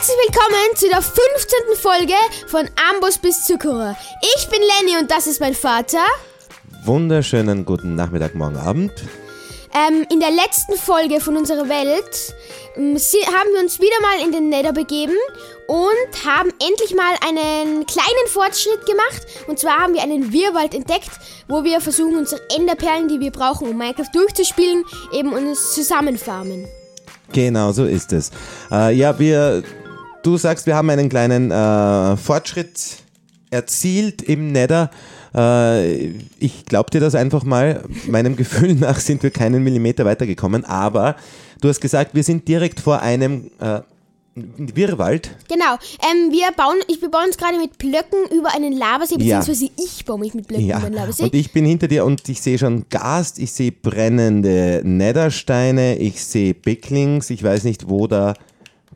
[0.00, 1.76] Herzlich willkommen zu der 15.
[1.76, 2.14] Folge
[2.46, 3.94] von Ambus bis Zuckerer.
[4.34, 6.02] Ich bin Lenny und das ist mein Vater.
[6.86, 8.92] Wunderschönen guten Nachmittag, morgen Abend.
[9.74, 12.34] Ähm, in der letzten Folge von unserer Welt
[12.76, 15.18] ähm, haben wir uns wieder mal in den Nether begeben
[15.68, 19.26] und haben endlich mal einen kleinen Fortschritt gemacht.
[19.48, 21.10] Und zwar haben wir einen Wirrwald entdeckt,
[21.46, 24.82] wo wir versuchen, unsere Enderperlen, die wir brauchen, um Minecraft durchzuspielen,
[25.12, 26.66] eben uns zusammenfarmen.
[27.32, 28.30] Genau, so ist es.
[28.72, 29.62] Äh, ja, wir,
[30.22, 32.98] du sagst, wir haben einen kleinen äh, Fortschritt
[33.50, 34.90] erzielt im Nether.
[35.34, 37.84] Äh, ich glaube dir das einfach mal.
[38.06, 41.16] Meinem Gefühl nach sind wir keinen Millimeter weitergekommen, aber
[41.60, 43.80] du hast gesagt, wir sind direkt vor einem äh,
[44.34, 45.30] Wirrwald.
[45.48, 45.74] Genau,
[46.08, 49.38] ähm, wir bauen, ich, wir bauen uns gerade mit Blöcken über einen Lavasee, Ja.
[49.40, 51.24] beziehungsweise ich baue mich mit Blöcken Ja, über einen Lavasee.
[51.24, 56.24] und ich bin hinter dir und ich sehe schon Gas, ich sehe brennende Nethersteine, ich
[56.24, 58.34] sehe Bicklings, ich weiß nicht, wo da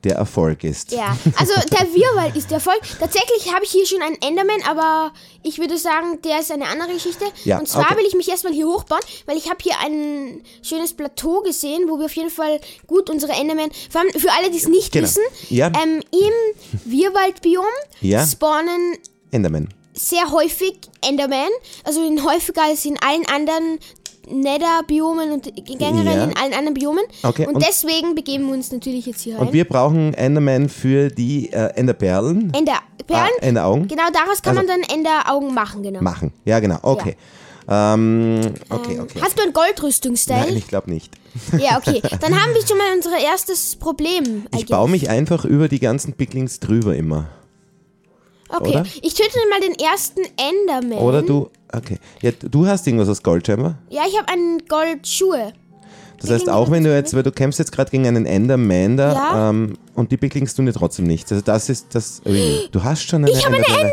[0.04, 0.92] der Erfolg ist.
[0.92, 2.80] Ja, also der Wirrwald ist der Erfolg.
[3.00, 6.92] Tatsächlich habe ich hier schon einen Enderman, aber ich würde sagen, der ist eine andere
[6.92, 7.24] Geschichte.
[7.44, 7.96] Ja, und zwar okay.
[7.98, 11.98] will ich mich erstmal hier hochbauen, weil ich habe hier ein schönes Plateau gesehen, wo
[11.98, 15.04] wir auf jeden Fall gut unsere Enderman, vor allem für alle, die es nicht Genau.
[15.06, 15.68] wissen, Ja.
[15.82, 17.64] ähm, im Wirrwaldbiom
[18.00, 18.26] Ja.
[18.26, 18.98] spawnen
[19.30, 19.68] Enderman.
[19.94, 21.48] sehr häufig Enderman,
[21.84, 23.78] also häufiger als in allen anderen
[24.28, 26.24] Nether-Biomen und generell Ja.
[26.24, 27.04] in allen anderen Biomen.
[27.22, 29.46] Okay, und, und- deswegen begeben wir uns natürlich jetzt hier rein.
[29.48, 32.52] Und wir brauchen Enderman für die äh, Enderperlen.
[32.54, 33.30] Enderperlen.
[33.40, 33.88] Ah, Enderaugen.
[33.88, 36.00] Genau, daraus kann Also- man dann Enderaugen machen, genau.
[36.02, 36.32] Machen.
[36.44, 36.78] Ja, genau.
[36.82, 37.16] Okay.
[37.66, 39.20] Ähm, okay, okay.
[39.22, 40.40] Hast du ein Goldrüstungsstyle?
[40.40, 41.12] Nein, ich glaube nicht.
[41.58, 42.00] Ja, okay.
[42.20, 44.44] Dann haben wir schon mal unser erstes Problem.
[44.54, 47.28] Ich baue mich einfach über die ganzen Picklings drüber immer.
[48.50, 48.84] Okay, oder?
[49.02, 50.98] ich töte mal den ersten Enderman.
[50.98, 51.98] Oder du, okay.
[52.22, 53.78] Ja, du hast irgendwas aus Gold scheinbar.
[53.90, 55.52] Ja, ich habe einen Goldschuhe.
[56.20, 59.12] Das heißt, auch wenn du jetzt, weil du kämpfst jetzt gerade gegen einen Enderman da
[59.12, 59.50] Ja.
[59.50, 61.30] ähm, und die Picklings tun dir trotzdem nichts.
[61.30, 62.22] Also das ist das.
[62.24, 63.90] Ui, du hast schon eine Ich habe eine Enderperle.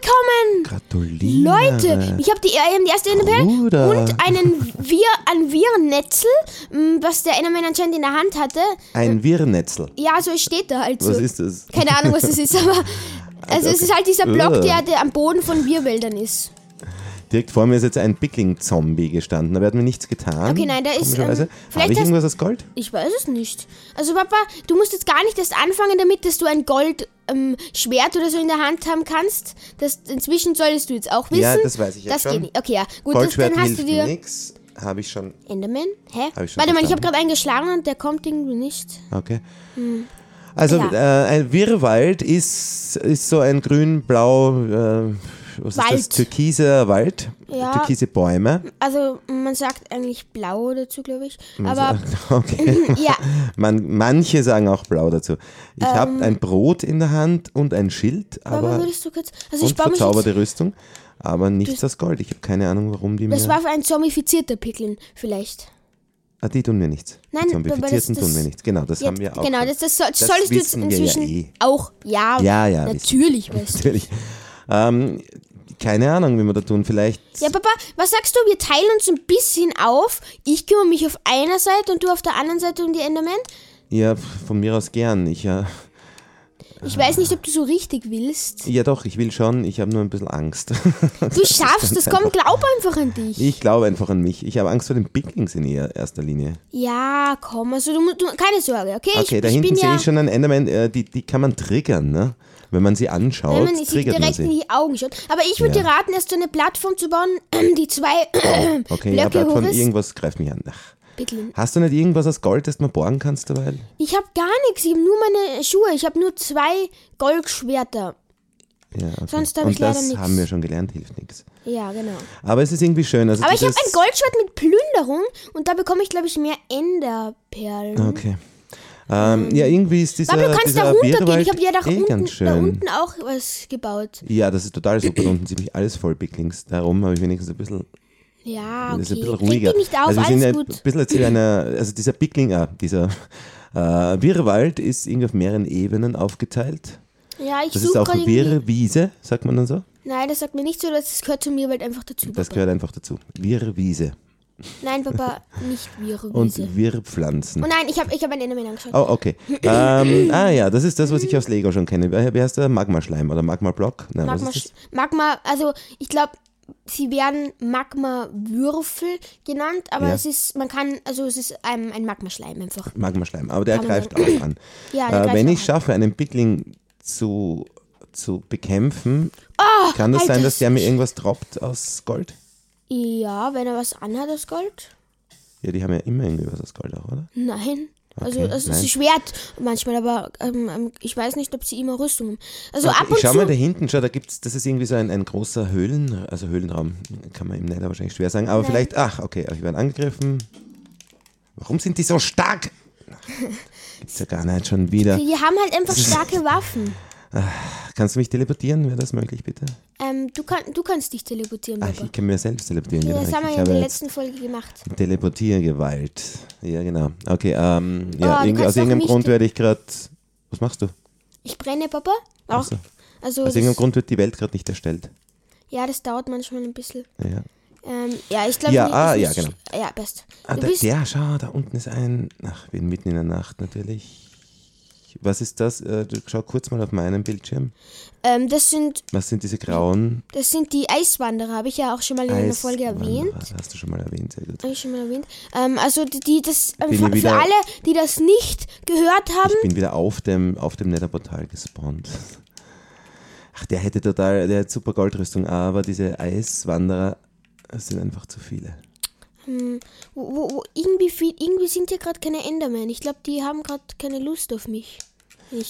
[0.00, 0.64] Bekommen.
[0.64, 1.50] Gratuliere.
[1.50, 3.90] Leute, ich habe die, äh, die erste Enderperle Bruder.
[3.90, 6.30] und einen Wir, ein Virennetzel,
[6.72, 8.60] m, was der Enderman anscheinend in der Hand hatte.
[8.94, 9.90] Ein Wirrnetzel.
[9.96, 11.10] Ja, so steht da halt so.
[11.10, 11.66] Was ist das?
[11.72, 12.72] Keine Ahnung, was das ist, aber
[13.48, 14.60] also es ist halt dieser Block, Ugh.
[14.62, 16.50] der, der am Boden von Wirwäldern ist.
[17.32, 19.54] Direkt vor mir ist jetzt ein Pickling-Zombie gestanden.
[19.54, 20.50] Da hat mir nichts getan.
[20.52, 22.64] Okay, nein, da ist, ähm, vielleicht Habe ich irgendwas aus Gold?
[22.74, 23.66] Ich weiß es nicht.
[23.94, 27.56] Also Papa, du musst jetzt gar nicht erst anfangen damit, dass du ein Gold ähm,
[27.74, 29.54] Schwert oder so in der Hand haben kannst.
[29.78, 31.42] Das inzwischen solltest du jetzt auch wissen.
[31.42, 32.32] Ja, das weiß ich jetzt Das schon.
[32.32, 32.58] geht nicht.
[32.58, 32.86] Okay, ja.
[33.04, 34.54] Gut, das, dann hast du dir nix.
[34.80, 35.34] Habe ich schon.
[35.48, 35.84] Enderman?
[36.12, 36.28] Hä?
[36.36, 38.86] Hab ich schon Warte mal, ich habe gerade einen geschlagen und der kommt irgendwie nicht.
[39.10, 39.40] Okay.
[40.54, 40.92] Also Hm.
[40.92, 41.26] Ja.
[41.26, 45.14] äh, ein Wirrwald ist, ist so ein grün-blau, äh,
[45.62, 45.90] was ist das?
[45.90, 46.10] Wald.
[46.10, 47.72] Türkiser Wald, Ja.
[47.72, 48.62] türkise Bäume.
[48.78, 51.38] Also man sagt eigentlich blau dazu, glaube ich.
[51.64, 51.98] Also, Aber
[52.30, 52.78] okay.
[52.96, 53.16] ja,
[53.56, 55.34] Man, manche sagen auch blau dazu.
[55.76, 59.30] Ich habe ein Brot in der Hand und ein Schild, aber aber würdest du kurz.
[59.52, 60.72] Also ich und jetzt, verzauberte Rüstung,
[61.18, 62.20] aber nichts aus Gold.
[62.20, 63.48] Ich habe keine Ahnung, warum die Das mir.
[63.48, 65.72] war für ein zombifizierter Pickeln vielleicht.
[66.40, 67.18] Ah, die tun mir nichts.
[67.32, 68.62] Nein, die aber das- Zombifizierten das- tun mir nichts.
[68.62, 69.44] Genau, das Ja, haben wir auch.
[69.44, 71.52] genau, das, das, soll, solltest du jetzt wir ja inzwischen eh.
[71.58, 71.90] auch.
[72.04, 73.78] Ja, Ja, ja, natürlich weißt du.
[73.78, 74.08] Natürlich.
[74.70, 75.20] Ähm,
[75.78, 76.84] keine Ahnung, wie wir da tun.
[76.84, 77.20] Vielleicht.
[77.40, 78.40] Ja, Papa, was sagst du?
[78.50, 80.20] Wir teilen uns ein bisschen auf.
[80.44, 83.32] Ich kümmere mich auf einer Seite und du auf der anderen Seite um die Enderman.
[83.90, 84.14] Ja,
[84.46, 85.26] von mir aus gern.
[85.26, 85.64] Ich, äh,
[86.84, 88.66] Ich weiß nicht, ob du so richtig willst.
[88.66, 89.64] ja, doch, ich will schon.
[89.64, 90.70] Ich habe nur ein bisschen Angst.
[90.70, 93.40] Du schaffst es, komm, glaub einfach an dich.
[93.40, 94.46] Ich glaube einfach an mich.
[94.46, 96.54] Ich habe Angst vor den Picklings in erster Linie.
[96.70, 99.10] Ja, komm, also du, du keine Sorge, okay?
[99.18, 100.68] Okay, ich, da ich hinten sehe ja, ich schon einen Enderman.
[100.68, 102.34] Äh, die, die kann man triggern, ne?
[102.70, 104.58] Wenn man sie anschaut, wenn man sie triggert man direkt in sie.
[104.60, 105.16] die Augen schaut.
[105.30, 105.82] Aber ich würde Ja.
[105.82, 107.28] dir raten, erst so eine Plattform zu bauen,
[107.76, 108.26] die zwei
[108.90, 109.76] Okay, ja, Blöcke bleibt hoch von ist.
[109.76, 110.60] irgendwas greift mich an.
[110.68, 110.76] Ach.
[111.16, 111.50] Pickeln.
[111.54, 113.74] Hast du nicht irgendwas aus Gold, das du mal borgen kannst dabei?
[113.98, 115.88] Ich habe gar nichts, ich habe nur meine Schuhe.
[115.94, 118.14] Ich habe nur zwei Goldschwerter.
[118.96, 119.24] Ja, okay.
[119.26, 120.18] Sonst hab Und ich leider das nix.
[120.20, 121.44] haben wir schon gelernt, hilft nichts.
[121.64, 122.16] Ja, genau.
[122.42, 123.28] Aber es ist irgendwie schön.
[123.28, 125.22] Also Aber ich habe ein Goldschwert mit Plünderung
[125.54, 128.08] und da bekomme ich, glaube ich, mehr Enderperlen.
[128.08, 128.36] Okay.
[129.10, 131.40] Ähm, ja, irgendwie ist dieser, Aber du kannst da runtergehen.
[131.40, 134.22] Ich habe ja da, eh unten, da unten auch was gebaut.
[134.28, 135.22] Ja, das ist total super.
[135.22, 136.66] Da unten ziemlich alles voll Picklings.
[136.66, 137.86] Darum habe ich wenigstens ein bisschen,
[138.44, 139.30] Ja, das ist ein okay.
[139.30, 139.72] bisschen ruhiger.
[139.74, 140.82] nicht auf, also wir sind alles ein gut.
[140.82, 143.08] bisschen jetzt in einer, also dieser Pickling, ah, dieser
[143.74, 143.78] äh,
[144.20, 146.98] Wirrwald ist irgendwie auf mehreren Ebenen aufgeteilt.
[147.38, 149.82] Ja, ich Das ist auch wirre Wiese, sagt man dann so.
[150.04, 152.30] Nein, das sagt mir nicht so, das gehört zu mir halt einfach dazu.
[152.32, 153.18] Das gehört einfach dazu.
[153.38, 154.12] Wirre Wiese
[154.82, 156.28] Nein, Papa, nicht Wiese.
[156.28, 157.62] und Wirrpflanzen.
[157.62, 158.92] Oh nein, ich habe ich hab einen Enderman angeschaut.
[158.92, 159.36] Oh, okay.
[159.62, 162.10] ähm, ah ja, das ist das, was ich aus Lego schon kenne.
[162.34, 162.68] Wie heißt der?
[162.68, 164.06] Magma-Schleim oder Magma-Block?
[164.14, 164.50] Magma?
[164.90, 166.32] Magma, also ich glaube,
[166.86, 170.14] sie werden Magma-Würfel genannt, aber Ja.
[170.14, 172.94] es ist, man kann, also es ist ein, ein Magmaschleim einfach.
[172.96, 174.56] Magmaschleim, aber der Kann greift auch an.
[174.92, 176.72] Ja, der äh, greift wenn ich schaffe, einen Pickling
[177.02, 177.64] zu,
[178.12, 182.34] zu bekämpfen, Oh, kann das sein, Alter, dass der mir irgendwas droppt aus Gold?
[182.88, 184.90] Ja, wenn er was anhat aus Gold?
[185.62, 187.28] Ja, die haben ja immer irgendwie was aus Gold auch, oder?
[187.34, 187.88] Nein.
[188.16, 188.78] Also, Okay, also nein.
[188.78, 192.38] es ist Schwert manchmal, aber ähm, ähm, ich weiß nicht, ob sie immer Rüstung haben.
[192.72, 194.86] Also Okay, ab und ich schau mal da hinten, schau, da gibt's, das ist irgendwie
[194.86, 196.96] so ein, ein großer Höhlen, also Höhlenraum,
[197.32, 200.38] kann man im Nether wahrscheinlich schwer sagen, aber vielleicht, ach, okay, ich werde angegriffen.
[201.56, 202.70] Warum sind die so stark?
[204.00, 205.16] Gibt's ja gar nicht schon wieder.
[205.16, 206.94] Die haben halt einfach starke Waffen.
[207.94, 208.86] Kannst du mich teleportieren?
[208.86, 209.66] Wäre das möglich, bitte?
[210.00, 212.04] Ähm, du, kann, du kannst dich teleportieren, Ach, Papa.
[212.06, 213.06] ich kann mir selbst teleportieren.
[213.06, 213.24] Ja, genau.
[213.26, 214.74] das haben wir ja in der letzten Folge gemacht.
[214.96, 216.22] Teleportiergewalt.
[216.62, 217.10] Ja, genau.
[217.26, 219.80] Okay, ähm, ja, Oh, irgendwie, aus irgendeinem Grund werde ich gerade.
[220.50, 220.88] Was machst du?
[221.42, 222.12] Ich brenne, Papa.
[222.46, 222.62] Auch.
[222.62, 222.76] so.
[223.20, 225.10] Also, Aus irgendeinem Grund wird die Welt gerade nicht erstellt.
[225.70, 227.04] ja, das dauert manchmal ein bisschen.
[227.22, 227.42] Ja,
[227.84, 228.74] Ähm, ja, ich glaube.
[228.74, 229.48] Ja, nicht- ah, ja, genau.
[229.74, 230.24] Ja, best.
[230.46, 232.28] ah, da, bist, der, schau, da unten ist ein.
[232.44, 234.27] Ach, bin mitten in der Nacht natürlich.
[235.22, 235.80] Was ist das?
[235.80, 237.72] Äh, schau kurz mal auf meinen Bildschirm.
[238.22, 242.02] ähm, das sind, Was sind diese grauen das sind die Eiswanderer, habe ich ja auch
[242.02, 243.32] schon mal in einer Folge erwähnt.
[243.34, 244.62] Hast du schon mal erwähnt, sehr gut.
[244.62, 245.26] Habe ich schon mal erwähnt.
[245.54, 247.52] Ähm, also die, die das ähm, für, wieder- für alle,
[247.86, 252.08] die das nicht gehört haben, Ich bin wieder auf dem, auf dem Netherportal gespawnt.
[253.54, 257.16] Ach, der hätte total, der hat super Goldrüstung, aber diese Eiswanderer
[257.76, 258.74] sind einfach zu viele.
[260.14, 262.88] Wo, wo, wo irgendwie, viel, irgendwie sind hier gerade keine Endermen.
[262.88, 264.98] Ich glaube, die haben gerade keine Lust auf mich.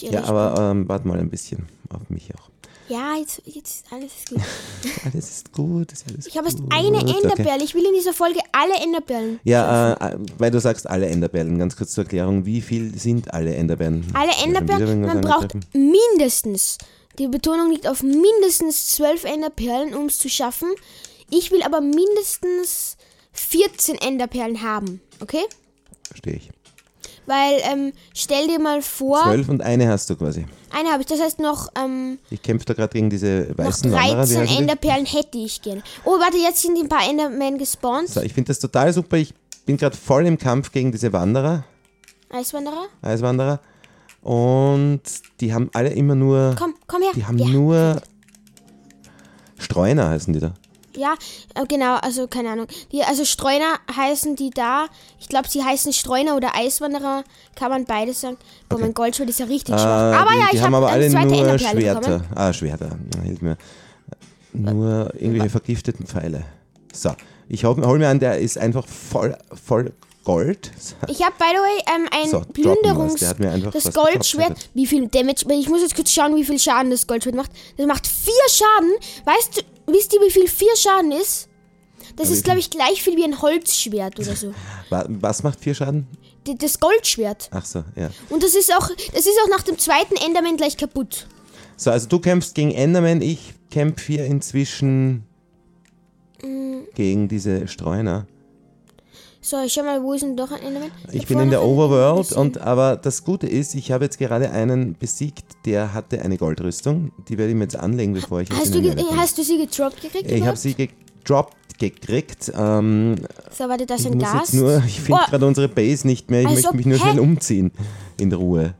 [0.00, 2.48] Ja, aber ähm, warte mal ein bisschen auf mich auch.
[2.88, 4.40] Ja, jetzt, jetzt ist alles gut.
[5.04, 6.72] Alles ist gut, ist alles Ich habe erst gut.
[6.72, 7.16] eine okay.
[7.22, 7.62] Enderperle.
[7.62, 9.40] Ich will in dieser Folge alle Enderperlen.
[9.44, 13.32] Ja, äh, äh, weil du sagst alle Enderperlen, ganz kurz zur Erklärung, wie viel sind
[13.34, 14.06] alle Enderperlen?
[14.14, 16.78] Alle Enderperlen, man braucht mindestens,
[17.18, 20.68] die Betonung liegt auf mindestens zwölf Enderperlen, um es zu schaffen.
[21.30, 22.96] Ich will aber mindestens
[23.38, 25.42] 14 Enderperlen haben, okay?
[26.08, 26.50] Verstehe ich.
[27.26, 30.46] Weil, ähm, stell dir mal vor, Zwölf und eine hast du quasi.
[30.70, 33.92] eine habe ich, das heißt noch, ähm, Ich kämpfe da gerade gegen diese noch weißen
[33.92, 34.08] Wanderer.
[34.08, 34.60] Wie 13 heißen die?
[34.62, 35.82] Enderperlen hätte ich gerne.
[36.04, 38.08] Oh, warte, jetzt sind ein paar Endermen gespawnt.
[38.08, 39.18] So, ich finde das total super.
[39.18, 39.34] Ich
[39.66, 41.64] bin gerade voll im Kampf gegen diese Wanderer,
[42.30, 43.60] Eiswanderer, Eiswanderer.
[44.22, 45.02] Und
[45.40, 46.56] die haben alle immer nur.
[46.58, 47.12] komm, komm her.
[47.14, 47.46] Die haben ja.
[47.46, 48.00] nur.
[49.58, 50.54] Streuner heißen die da.
[50.98, 51.14] Ja,
[51.54, 52.66] äh, genau, also keine Ahnung.
[52.92, 54.86] Die, also Streuner heißen die da.
[55.20, 57.24] Ich glaube, sie heißen Streuner oder Eiswanderer.
[57.54, 58.36] Kann man beides sagen.
[58.68, 58.84] Boah, Okay.
[58.84, 60.20] mein Goldschwert ist ja richtig Äh, schwach.
[60.20, 62.00] Aber die, ja, ich habe aber eine alle zweite nur Schwerter.
[62.00, 62.24] bekommen.
[62.34, 62.98] Ah, Schwerter.
[63.22, 63.56] Hilf mir.
[64.52, 66.44] Nur irgendwelche vergifteten Pfeile.
[66.92, 67.12] So,
[67.48, 69.92] ich hol, hol mir an, der ist einfach voll, voll
[70.24, 70.72] Gold.
[71.08, 73.14] Ich habe, by the way, ähm, ein So, Plünderungs...
[73.72, 74.68] das Goldschwert.
[74.74, 75.46] Wie viel Damage...
[75.50, 77.50] Ich muss jetzt kurz schauen, wie viel Schaden das Goldschwert macht.
[77.76, 78.90] Das macht vier Schaden.
[79.24, 79.62] Weißt du,
[79.94, 81.48] wisst ihr, wie viel vier Schaden ist?
[82.16, 84.52] Das ist, glaube ich, gleich viel wie ein Holzschwert oder so.
[84.90, 86.06] Wa- Was macht vier Schaden?
[86.46, 87.48] D- Das Goldschwert.
[87.52, 88.10] Ach so, ja.
[88.30, 91.26] Und das ist auch, das ist auch nach dem zweiten Enderman gleich kaputt.
[91.76, 95.24] So, also du kämpfst gegen Enderman, ich kämpfe hier inzwischen
[96.94, 98.26] gegen diese Streuner.
[99.40, 100.90] So, ich schau mal, wo ist denn doch ein Enderman?
[101.12, 102.38] Ich hab bin vorhin in der noch einen Overworld gesehen.
[102.38, 107.12] und aber das Gute ist, ich habe jetzt gerade einen besiegt, der hatte eine Goldrüstung.
[107.28, 110.00] Die werde ich mir jetzt anlegen, bevor ich Hast du, ge- hast du sie gedroppt
[110.02, 110.30] gekriegt?
[110.30, 112.50] Ich habe sie gedroppt gekriegt.
[112.58, 113.16] Ähm,
[113.56, 114.52] So, warte, das ist ich ein muss Gas.
[114.52, 115.30] nur, ich finde Oh.
[115.30, 116.40] gerade unsere Base nicht mehr.
[116.42, 117.02] Ich Als möchte mich nur hä?
[117.02, 117.70] schnell umziehen
[118.18, 118.74] in Ruhe.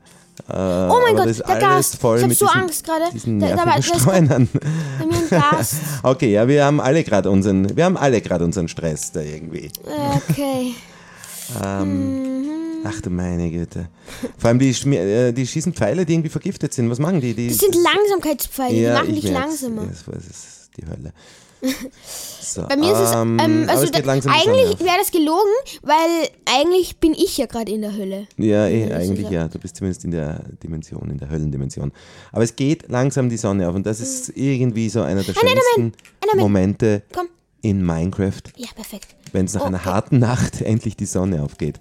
[0.49, 1.97] Äh, Oh mein Gott, das der Gast.
[1.97, 3.03] voll Ich hab so diesen, Angst gerade.
[3.13, 4.47] diesen Da- da war- Streunern.
[6.03, 9.69] Okay, ja, wir haben alle gerade unseren, wir haben alle gerade unseren Stress da irgendwie.
[10.29, 10.73] Okay.
[12.83, 13.89] Ach du meine Güte.
[14.37, 16.89] Vor allem die, schmi- äh, die schießen Pfeile, die irgendwie vergiftet sind.
[16.89, 17.33] Was machen die?
[17.33, 19.83] die Das sind Langsamkeitspfeile, die machen dich langsamer.
[19.83, 21.13] Ja, Das das ist die Hölle.
[22.41, 25.51] So, Bei mir ist es, ähm, ähm, also es da, eigentlich wäre das gelogen,
[25.83, 28.27] weil eigentlich bin ich ja gerade in der Hölle.
[28.37, 29.47] Ja, eh, eigentlich ja.
[29.47, 31.91] Du bist zumindest in der Dimension, in der Höllendimension.
[32.31, 35.93] Aber es geht langsam die Sonne auf und das ist irgendwie so einer der schönsten
[36.21, 36.39] Enderman!
[36.39, 37.27] Momente Komm.
[37.61, 39.15] in Minecraft, Ja, perfekt.
[39.31, 39.85] wenn es nach Oh, einer okay.
[39.89, 41.79] harten Nacht endlich die Sonne aufgeht.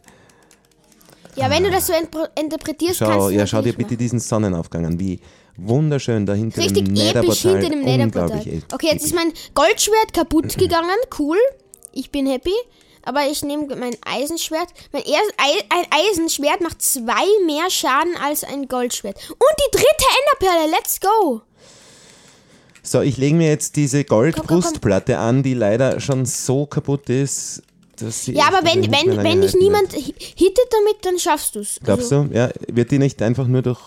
[1.39, 1.93] Ja, wenn du das so
[2.39, 5.21] interpretierst, kannst Schau, du ja, schau dir bitte diesen Sonnenaufgang an, wie
[5.57, 8.41] wunderschön da hinter Richtig dem episch hinter dem Netherportal.
[8.73, 10.97] Okay, jetzt ist mein Goldschwert kaputt gegangen.
[11.19, 11.39] Cool.
[11.93, 12.55] Ich bin happy.
[13.05, 14.69] Aber ich nehme mein Eisenschwert.
[14.93, 19.17] Mein er Ei- ein Eisenschwert macht zwei mehr Schaden als ein Goldschwert.
[19.31, 20.05] Und die dritte
[20.43, 20.71] Enderperle.
[20.71, 21.41] Let's go.
[22.83, 24.05] So, ich lege mir jetzt diese.
[24.05, 27.63] Goldbrustplatte an, die leider schon so kaputt ist,
[28.01, 31.59] dass sie Ja, aber wenn, wenn, wenn dich niemand hi- hittet damit, dann schaffst Also,
[31.59, 31.81] du es.
[31.83, 32.29] Glaubst du?
[32.33, 33.81] Ja, wird die nicht einfach nur durch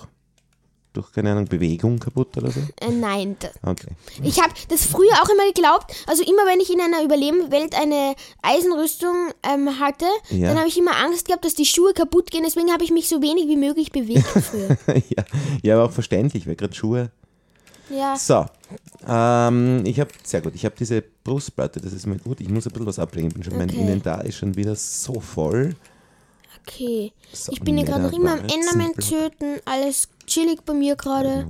[0.94, 2.60] durch, keine Ahnung, Bewegung kaputt oder so?
[2.82, 3.38] Äh, nein.
[3.63, 3.88] Okay.
[4.24, 5.86] Ich habe das früher auch immer geglaubt.
[6.06, 10.50] Also immer wenn ich in einer Überlebenswelt eine Eisenrüstung ähm, hatte, Ja.
[10.50, 12.44] dann habe ich immer Angst gehabt, dass die Schuhe kaputt gehen.
[12.46, 14.77] Deswegen habe ich mich so wenig wie möglich bewegt früher.
[15.08, 15.24] ja,
[15.63, 17.10] ja, aber auch verständlich, weil gerade Schuhe.
[17.91, 18.15] Ja.
[18.15, 18.45] So,
[19.07, 22.41] ähm, ich habe, sehr gut, ich habe diese Brustplatte, das ist mir gut.
[22.41, 22.98] Ich muss ein bisschen was.
[22.98, 23.79] Ich bin schon, Mein Okay.
[23.79, 25.75] Inventar ist schon wieder so voll.
[26.67, 27.12] Okay.
[27.33, 29.31] So, Ich bin ja gerade noch immer am Enderman Netherwarzenblock.
[29.39, 29.60] töten.
[29.65, 31.47] Alles chillig bei mir gerade.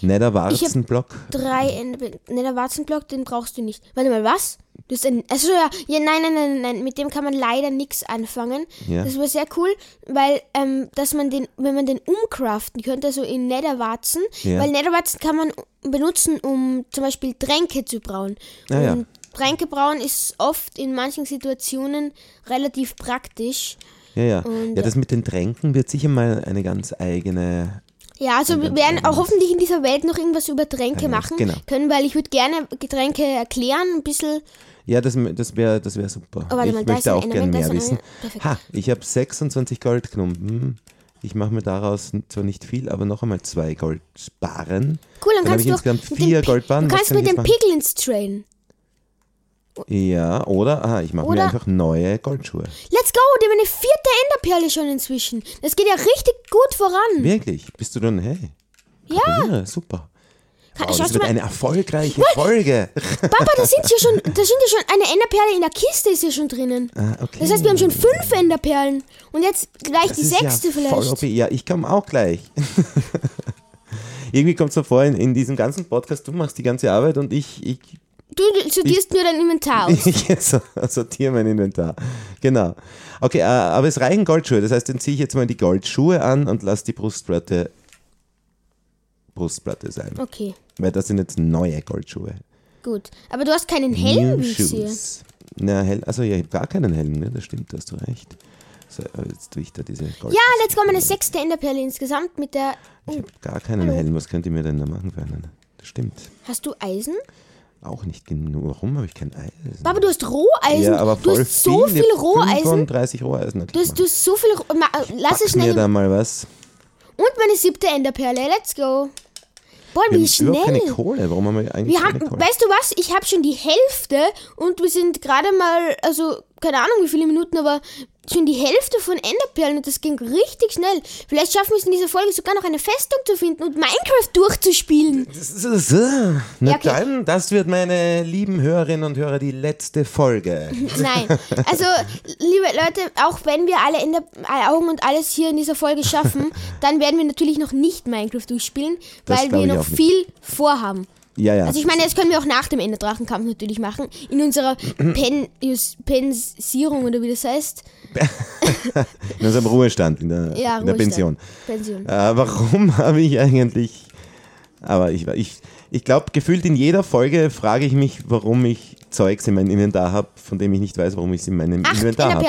[0.00, 1.06] Netherwarzenblock.
[1.30, 2.18] Drei Enderman.
[2.28, 3.82] Ne, der Warzenblock, den brauchst du nicht.
[3.94, 4.58] Warte mal, was?
[4.88, 5.22] Du hast ein.
[5.28, 5.70] Achso, ja.
[5.86, 6.00] ja.
[6.00, 6.84] Nein, nein, nein, nein.
[6.84, 8.66] Mit dem kann man leider nichts anfangen.
[8.88, 9.04] Ja.
[9.04, 9.68] Das wäre sehr cool,
[10.06, 14.58] weil, ähm, dass man den, wenn man den umcraften könnte, also in Netherwarzen, Ja.
[14.60, 18.36] weil Netherwarzen kann man benutzen, um zum Beispiel Tränke zu brauen.
[18.70, 18.98] Ah, ja.
[19.32, 22.12] Tränke brauen ist oft in manchen Situationen
[22.48, 23.76] relativ praktisch.
[24.16, 24.38] Ja, ja.
[24.40, 27.82] Und, ja, das mit den Tränken wird sicher mal eine ganz eigene.
[28.20, 31.38] Ja, also wir werden auch hoffentlich in dieser Welt noch irgendwas über Tränke Ja, machen
[31.38, 31.54] genau.
[31.66, 34.42] können, weil ich würde gerne Getränke erklären, ein bisschen.
[34.84, 36.46] Ja, das, das wäre das wär super.
[36.52, 37.98] Oh, warte ich mal, möchte auch gerne mehr wissen.
[38.44, 40.78] Ha, ich habe 26 Goldklumpen.
[41.22, 44.98] Ich mache mir daraus zwar nicht viel, aber noch einmal zwei Goldbarren.
[45.24, 46.88] Cool, dann, Dann kannst ich du insgesamt mit vier dem, Goldbarren.
[46.88, 48.44] Du kannst kann mit jetzt Piglins trainen.
[49.88, 50.84] Ja, oder?
[50.84, 52.64] Aha, ich mache mir einfach neue Goldschuhe.
[52.90, 55.42] Let's go, die haben eine vierte Enderperle schon inzwischen.
[55.62, 57.22] Das geht ja richtig gut voran.
[57.22, 57.66] Wirklich?
[57.76, 58.50] Bist du dann, hey?
[59.06, 59.66] Ja.
[59.66, 60.08] super.
[60.74, 62.88] Kann, Wow, das wird eine erfolgreiche Folge.
[63.20, 66.22] Papa, da sind ja schon, da sind ja schon eine Enderperle in der Kiste ist
[66.22, 66.90] ja schon drinnen.
[66.94, 67.38] Ah, okay.
[67.40, 69.02] Das heißt, wir haben schon fünf Enderperlen.
[69.32, 70.94] Und jetzt gleich Das die sechste ja vielleicht.
[70.94, 71.22] Voll OP.
[71.22, 72.40] Ja, ich komme auch gleich.
[74.32, 77.18] Irgendwie kommt es so vor, in, in diesem ganzen Podcast, du machst die ganze Arbeit
[77.18, 77.80] und ich, ich,
[78.34, 80.06] Du sortierst nur dein Inventar aus.
[80.06, 81.94] ich so, sortiere mein Inventar.
[82.40, 82.74] Genau.
[83.20, 84.60] Okay, äh, aber es reichen Goldschuhe.
[84.60, 87.70] Das heißt, dann ziehe ich jetzt mal die Goldschuhe an und lasse die Brustplatte
[89.34, 90.12] Brustplatte sein.
[90.18, 92.34] Okay, Weil das sind jetzt neue Goldschuhe.
[92.82, 93.10] gut.
[93.30, 94.86] Aber du hast keinen Helm, New wie ich sehe.
[94.88, 95.20] Shoes.
[95.56, 97.30] Na, Hel also ja, ich habe gar keinen Helm, ne?
[97.30, 98.36] Das stimmt, da hast du recht.
[98.88, 100.34] So, jetzt tue ich da diese Gold.
[100.34, 102.74] Ja, let's go, meine sechste Enderperle insgesamt mit der...
[103.06, 104.14] Ich habe gar keinen Helm.
[104.14, 105.44] Was könnt ihr mir denn da machen für einen?
[105.78, 106.14] Das stimmt.
[106.44, 107.14] Hast du Eisen?
[107.82, 108.62] Auch nicht genug.
[108.66, 109.82] Warum habe ich kein Eisen?
[109.82, 110.92] Papa, du hast Roheisen.
[110.92, 112.02] ja, aber du voll hast so viel.
[112.02, 112.62] viel Roheisen.
[112.64, 113.66] 35 Roheisen.
[113.72, 114.50] Du hast, du hast so viel...
[114.54, 115.72] Ro Ma, lass es schnell...
[115.74, 116.46] da mal was.
[117.16, 119.08] Und meine siebte Enderperle, let's go.
[119.94, 120.92] Boah, Wir wie haben überhaupt keine schnell.
[120.94, 121.30] Kohle.
[121.30, 122.40] Warum haben wir eigentlich Wir haben, keine Kohle?
[122.42, 124.18] weißt du was, ich habe schon die Hälfte
[124.56, 127.80] und wir sind gerade mal, also keine Ahnung wie viele Minuten, aber
[128.32, 131.02] schon die Hälfte von Enderperlen und das ging richtig schnell.
[131.28, 134.30] Vielleicht schaffen wir es in dieser Folge sogar noch eine Festung zu finden und Minecraft
[134.32, 135.26] durchzuspielen.
[136.60, 136.88] Na Ja, okay.
[136.88, 140.70] dann, das wird meine lieben Hörerinnen und Hörer die letzte Folge.
[140.98, 141.84] Nein, also
[142.38, 144.22] liebe Leute, auch wenn wir alle Ender
[144.68, 148.46] Augen und alles hier in dieser Folge schaffen, dann werden wir natürlich noch nicht Minecraft
[148.48, 148.96] durchspielen,
[149.26, 151.06] weil wir noch viel vorhaben.
[151.40, 151.64] Ja, ja.
[151.64, 154.08] Also ich meine, das können wir auch nach dem Enderdrachenkampf natürlich machen.
[154.28, 155.48] In unserer Pen
[156.04, 157.82] Pensierung oder wie das heißt.
[159.38, 160.94] in unserem Ruhestand, in der, Ja, in der.
[160.94, 161.38] Pension.
[161.66, 162.06] Pension.
[162.06, 164.06] Äh, warum habe ich eigentlich.
[164.82, 165.56] Aber ich, ich,
[165.90, 170.12] ich glaube, gefühlt in jeder Folge frage ich mich, warum ich Zeugs in meinem Inventar
[170.12, 172.46] habe, von dem ich nicht weiß, warum ich es in meinem Acht Inventar habe.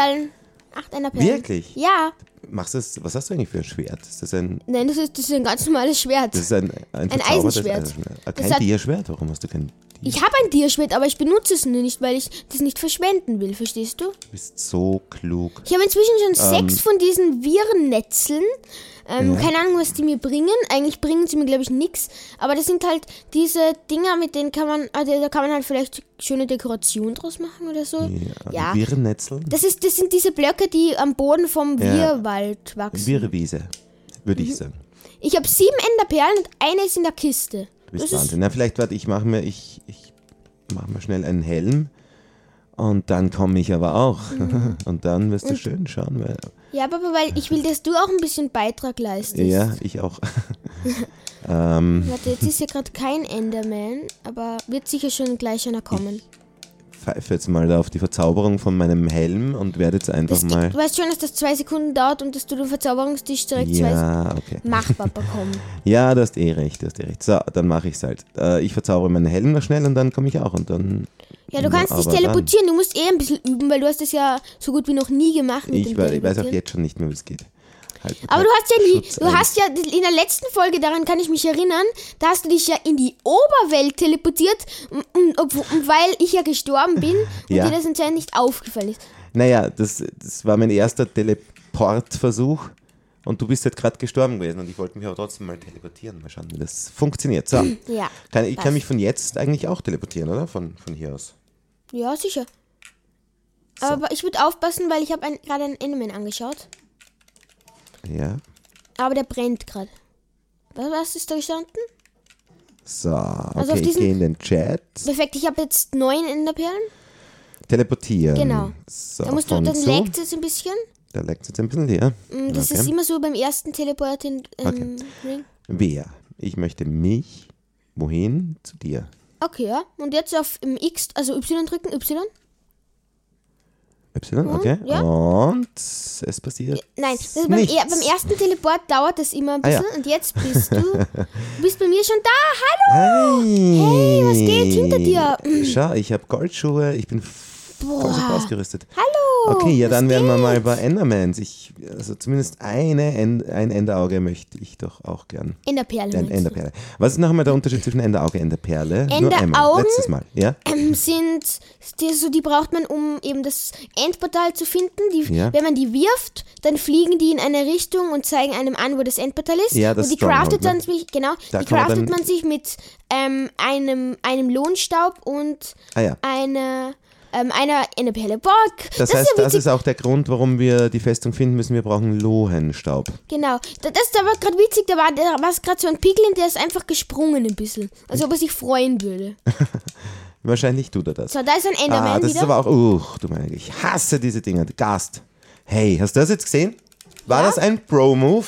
[0.73, 1.27] Acht Enderperlen.
[1.27, 1.75] Wirklich?
[1.75, 2.11] Ja.
[2.49, 4.01] Machst du das, was hast du eigentlich für ein Schwert?
[4.01, 6.33] Ist das ein, Nein, das ist, das ist ein ganz normales Schwert.
[6.33, 7.83] das ist ein, ein, Ein Eisenschwert.
[7.83, 8.19] Eisenschwert.
[8.25, 9.09] Ah, Kein hat- Dierschwert?
[9.09, 9.71] Warum hast du kein?
[10.03, 13.39] Ich habe ein Tierschwert, aber ich benutze es nur nicht, weil ich das nicht verschwenden
[13.39, 14.05] will, verstehst du?
[14.05, 15.61] Du bist so klug.
[15.65, 16.67] Ich habe inzwischen schon Ähm.
[16.67, 18.43] sechs von diesen Virennetzeln.
[19.07, 20.47] Ähm, Keine Ahnung, was die mir bringen.
[20.69, 22.07] Eigentlich bringen sie mir, glaube ich, nichts.
[22.37, 25.65] Aber das sind halt diese Dinger, mit denen kann man, also da kann man halt
[25.65, 28.09] vielleicht schöne Dekoration draus machen oder so.
[28.51, 28.73] Ja.
[28.73, 29.41] Virennetzel?
[29.49, 31.93] Das, ist, das sind diese Blöcke, die am Boden vom Ja.
[31.93, 33.05] Wirrwald wachsen.
[33.07, 33.67] Wirrewiese,
[34.23, 34.49] würde Mhm.
[34.49, 34.73] ich sagen.
[35.19, 37.67] Ich habe sieben Enderperlen und eine ist in der Kiste.
[37.91, 38.39] Du bist Wahnsinn.
[38.39, 40.13] Na, vielleicht warte, ich mache mir, ich, ich
[40.73, 41.89] mach mir schnell einen Helm
[42.77, 44.19] und dann komme ich aber auch.
[44.31, 44.77] Mhm.
[44.85, 46.37] Und dann wirst du schön schauen, weil
[46.73, 49.43] ja, Papa, weil ich will, dass du auch ein bisschen Beitrag leistest.
[49.43, 50.19] ja, ich auch.
[51.49, 56.21] ähm, Warte, jetzt ist hier gerade kein Enderman, aber wird sicher schon gleich einer kommen.
[57.03, 60.43] Pfeife jetzt mal da auf die Verzauberung von meinem Helm und werde jetzt einfach Das,
[60.43, 60.69] mal.
[60.69, 63.89] du weißt schon, dass das zwei Sekunden dauert und dass du den Verzauberungstisch direkt zwei
[63.89, 64.59] Ja, okay.
[64.63, 65.51] Mach, Papa, komm.
[65.83, 67.23] Ja, du hast eh recht, du hast eh recht.
[67.23, 68.23] So, dann mache ich es halt.
[68.37, 71.07] Äh, ich verzaubere meinen Helm noch schnell und dann komme ich auch und dann.
[71.49, 72.67] Ja, du kannst dich teleportieren.
[72.67, 75.09] Du musst eh ein bisschen üben, weil du hast das ja so gut wie noch
[75.09, 77.43] nie gemacht Ich, dem wei- ich weiß auch jetzt schon nicht mehr, wie es geht.
[78.03, 81.05] Halt, Aber halt du hast ja nie, du hast ja in der letzten Folge, daran
[81.05, 81.85] kann ich mich erinnern,
[82.19, 84.57] da hast du dich ja in die Oberwelt teleportiert,
[84.89, 87.15] und, und, obwo- und weil ich ja gestorben bin
[87.49, 87.65] und Ja.
[87.69, 89.01] dir das anscheinend nicht aufgefallen ist.
[89.33, 92.69] Naja, das, das war mein erster Teleportversuch
[93.23, 96.21] und du bist jetzt gerade gestorben gewesen und ich wollte mich aber trotzdem mal teleportieren.
[96.21, 97.47] Mal schauen, wie das funktioniert.
[97.47, 98.09] So, Ja.
[98.31, 100.47] kann, ich kann mich von jetzt eigentlich auch teleportieren, oder?
[100.47, 101.33] Von, von hier aus.
[101.91, 102.45] Ja, sicher.
[103.79, 106.67] Aber ich würde aufpassen, weil ich habe gerade einen Enderman angeschaut.
[108.07, 108.37] Ja.
[108.97, 109.89] Aber der brennt gerade.
[110.75, 111.67] Was, ist da gestanden?
[112.83, 114.81] So, okay, Also auf ich gehe in den Chat.
[115.05, 116.81] Perfekt, ich habe jetzt neun Enderperlen.
[117.67, 118.35] Teleportieren.
[118.35, 118.71] Genau.
[118.87, 119.89] So, Da musst du, dann so.
[119.91, 120.73] laggt es ein bisschen.
[121.13, 122.13] Da leckt es jetzt ein bisschen leer.
[122.31, 122.81] Mm, Das Okay.
[122.81, 124.95] ist immer so beim ersten Teleport in ähm, Okay.
[125.23, 125.45] Ring.
[125.67, 126.05] Wer?
[126.37, 127.47] Ich möchte mich.
[127.95, 128.55] Wohin?
[128.63, 129.07] Zu dir.
[129.39, 129.83] Okay, ja.
[129.97, 132.17] Und jetzt auf im X, also Y drücken, Y.
[134.13, 134.77] Y, okay.
[134.85, 134.99] ja.
[135.01, 136.83] Und es passiert.
[136.97, 137.73] Nein, ist beim, nichts.
[137.73, 139.79] er, beim ersten Teleport dauert das immer ein Ah, ja.
[139.81, 139.97] bisschen.
[139.97, 140.81] Und jetzt bist du,
[141.57, 142.89] du bist bei mir schon da.
[142.91, 143.41] Hallo!
[143.41, 145.37] Hey, was geht hinter dir?
[145.65, 148.85] Schau, ich habe Goldschuhe, ich bin voll super ausgerüstet.
[148.95, 149.30] Hallo!
[149.47, 151.39] Okay, ja, dann werden wir mal bei Endermans.
[151.39, 155.55] Ich, also zumindest eine End, ein Enderauge möchte ich doch auch gern.
[155.65, 156.11] Enderperle.
[156.23, 156.31] Du?
[156.33, 156.71] Enderperle.
[156.99, 159.07] Was ist noch einmal der Unterschied zwischen Enderauge und Enderperle?
[159.07, 159.43] Nur einmal.
[159.43, 159.83] Enderaugen?
[159.83, 160.55] Letztes Mal, ja?
[160.71, 161.59] Ähm, sind
[161.99, 163.71] die, so, die braucht man, um eben das
[164.05, 165.01] Endportal zu finden.
[165.13, 165.51] Die, Ja.
[165.53, 169.03] Wenn man die wirft, dann fliegen die in eine Richtung und zeigen einem an, wo
[169.03, 169.75] das Endportal ist.
[169.75, 170.69] Ja, das und die craftet ne?
[170.69, 172.77] dann sich, genau, Da die man craftet dann- man sich mit
[173.09, 176.17] ähm, einem, einem Lohnstaub und Ah ja.
[176.21, 176.93] einer,
[177.33, 178.37] ähm, einer Enderperle.
[178.37, 178.53] Bock!
[178.97, 181.73] Das, heißt, ist das ist auch der Grund, warum wir die Festung finden müssen.
[181.73, 183.07] Wir brauchen Lohenstaub.
[183.27, 183.59] Genau.
[183.81, 186.47] Da- Das ist aber gerade witzig, da war, da war gerade so ein Piglin, der
[186.47, 187.89] ist einfach gesprungen ein bisschen.
[188.07, 189.35] Als ob er sich freuen würde.
[190.43, 191.33] Wahrscheinlich tut er das.
[191.33, 192.39] So, da ist ein Enderman Ah, das wieder.
[192.39, 192.65] ist aber auch.
[192.65, 194.65] Uch, du meine, ich hasse diese Dinger.
[194.75, 195.21] Gast.
[195.65, 196.75] Hey, hast du das jetzt gesehen?
[197.27, 197.47] War Ja.
[197.47, 198.45] das ein Pro-Move?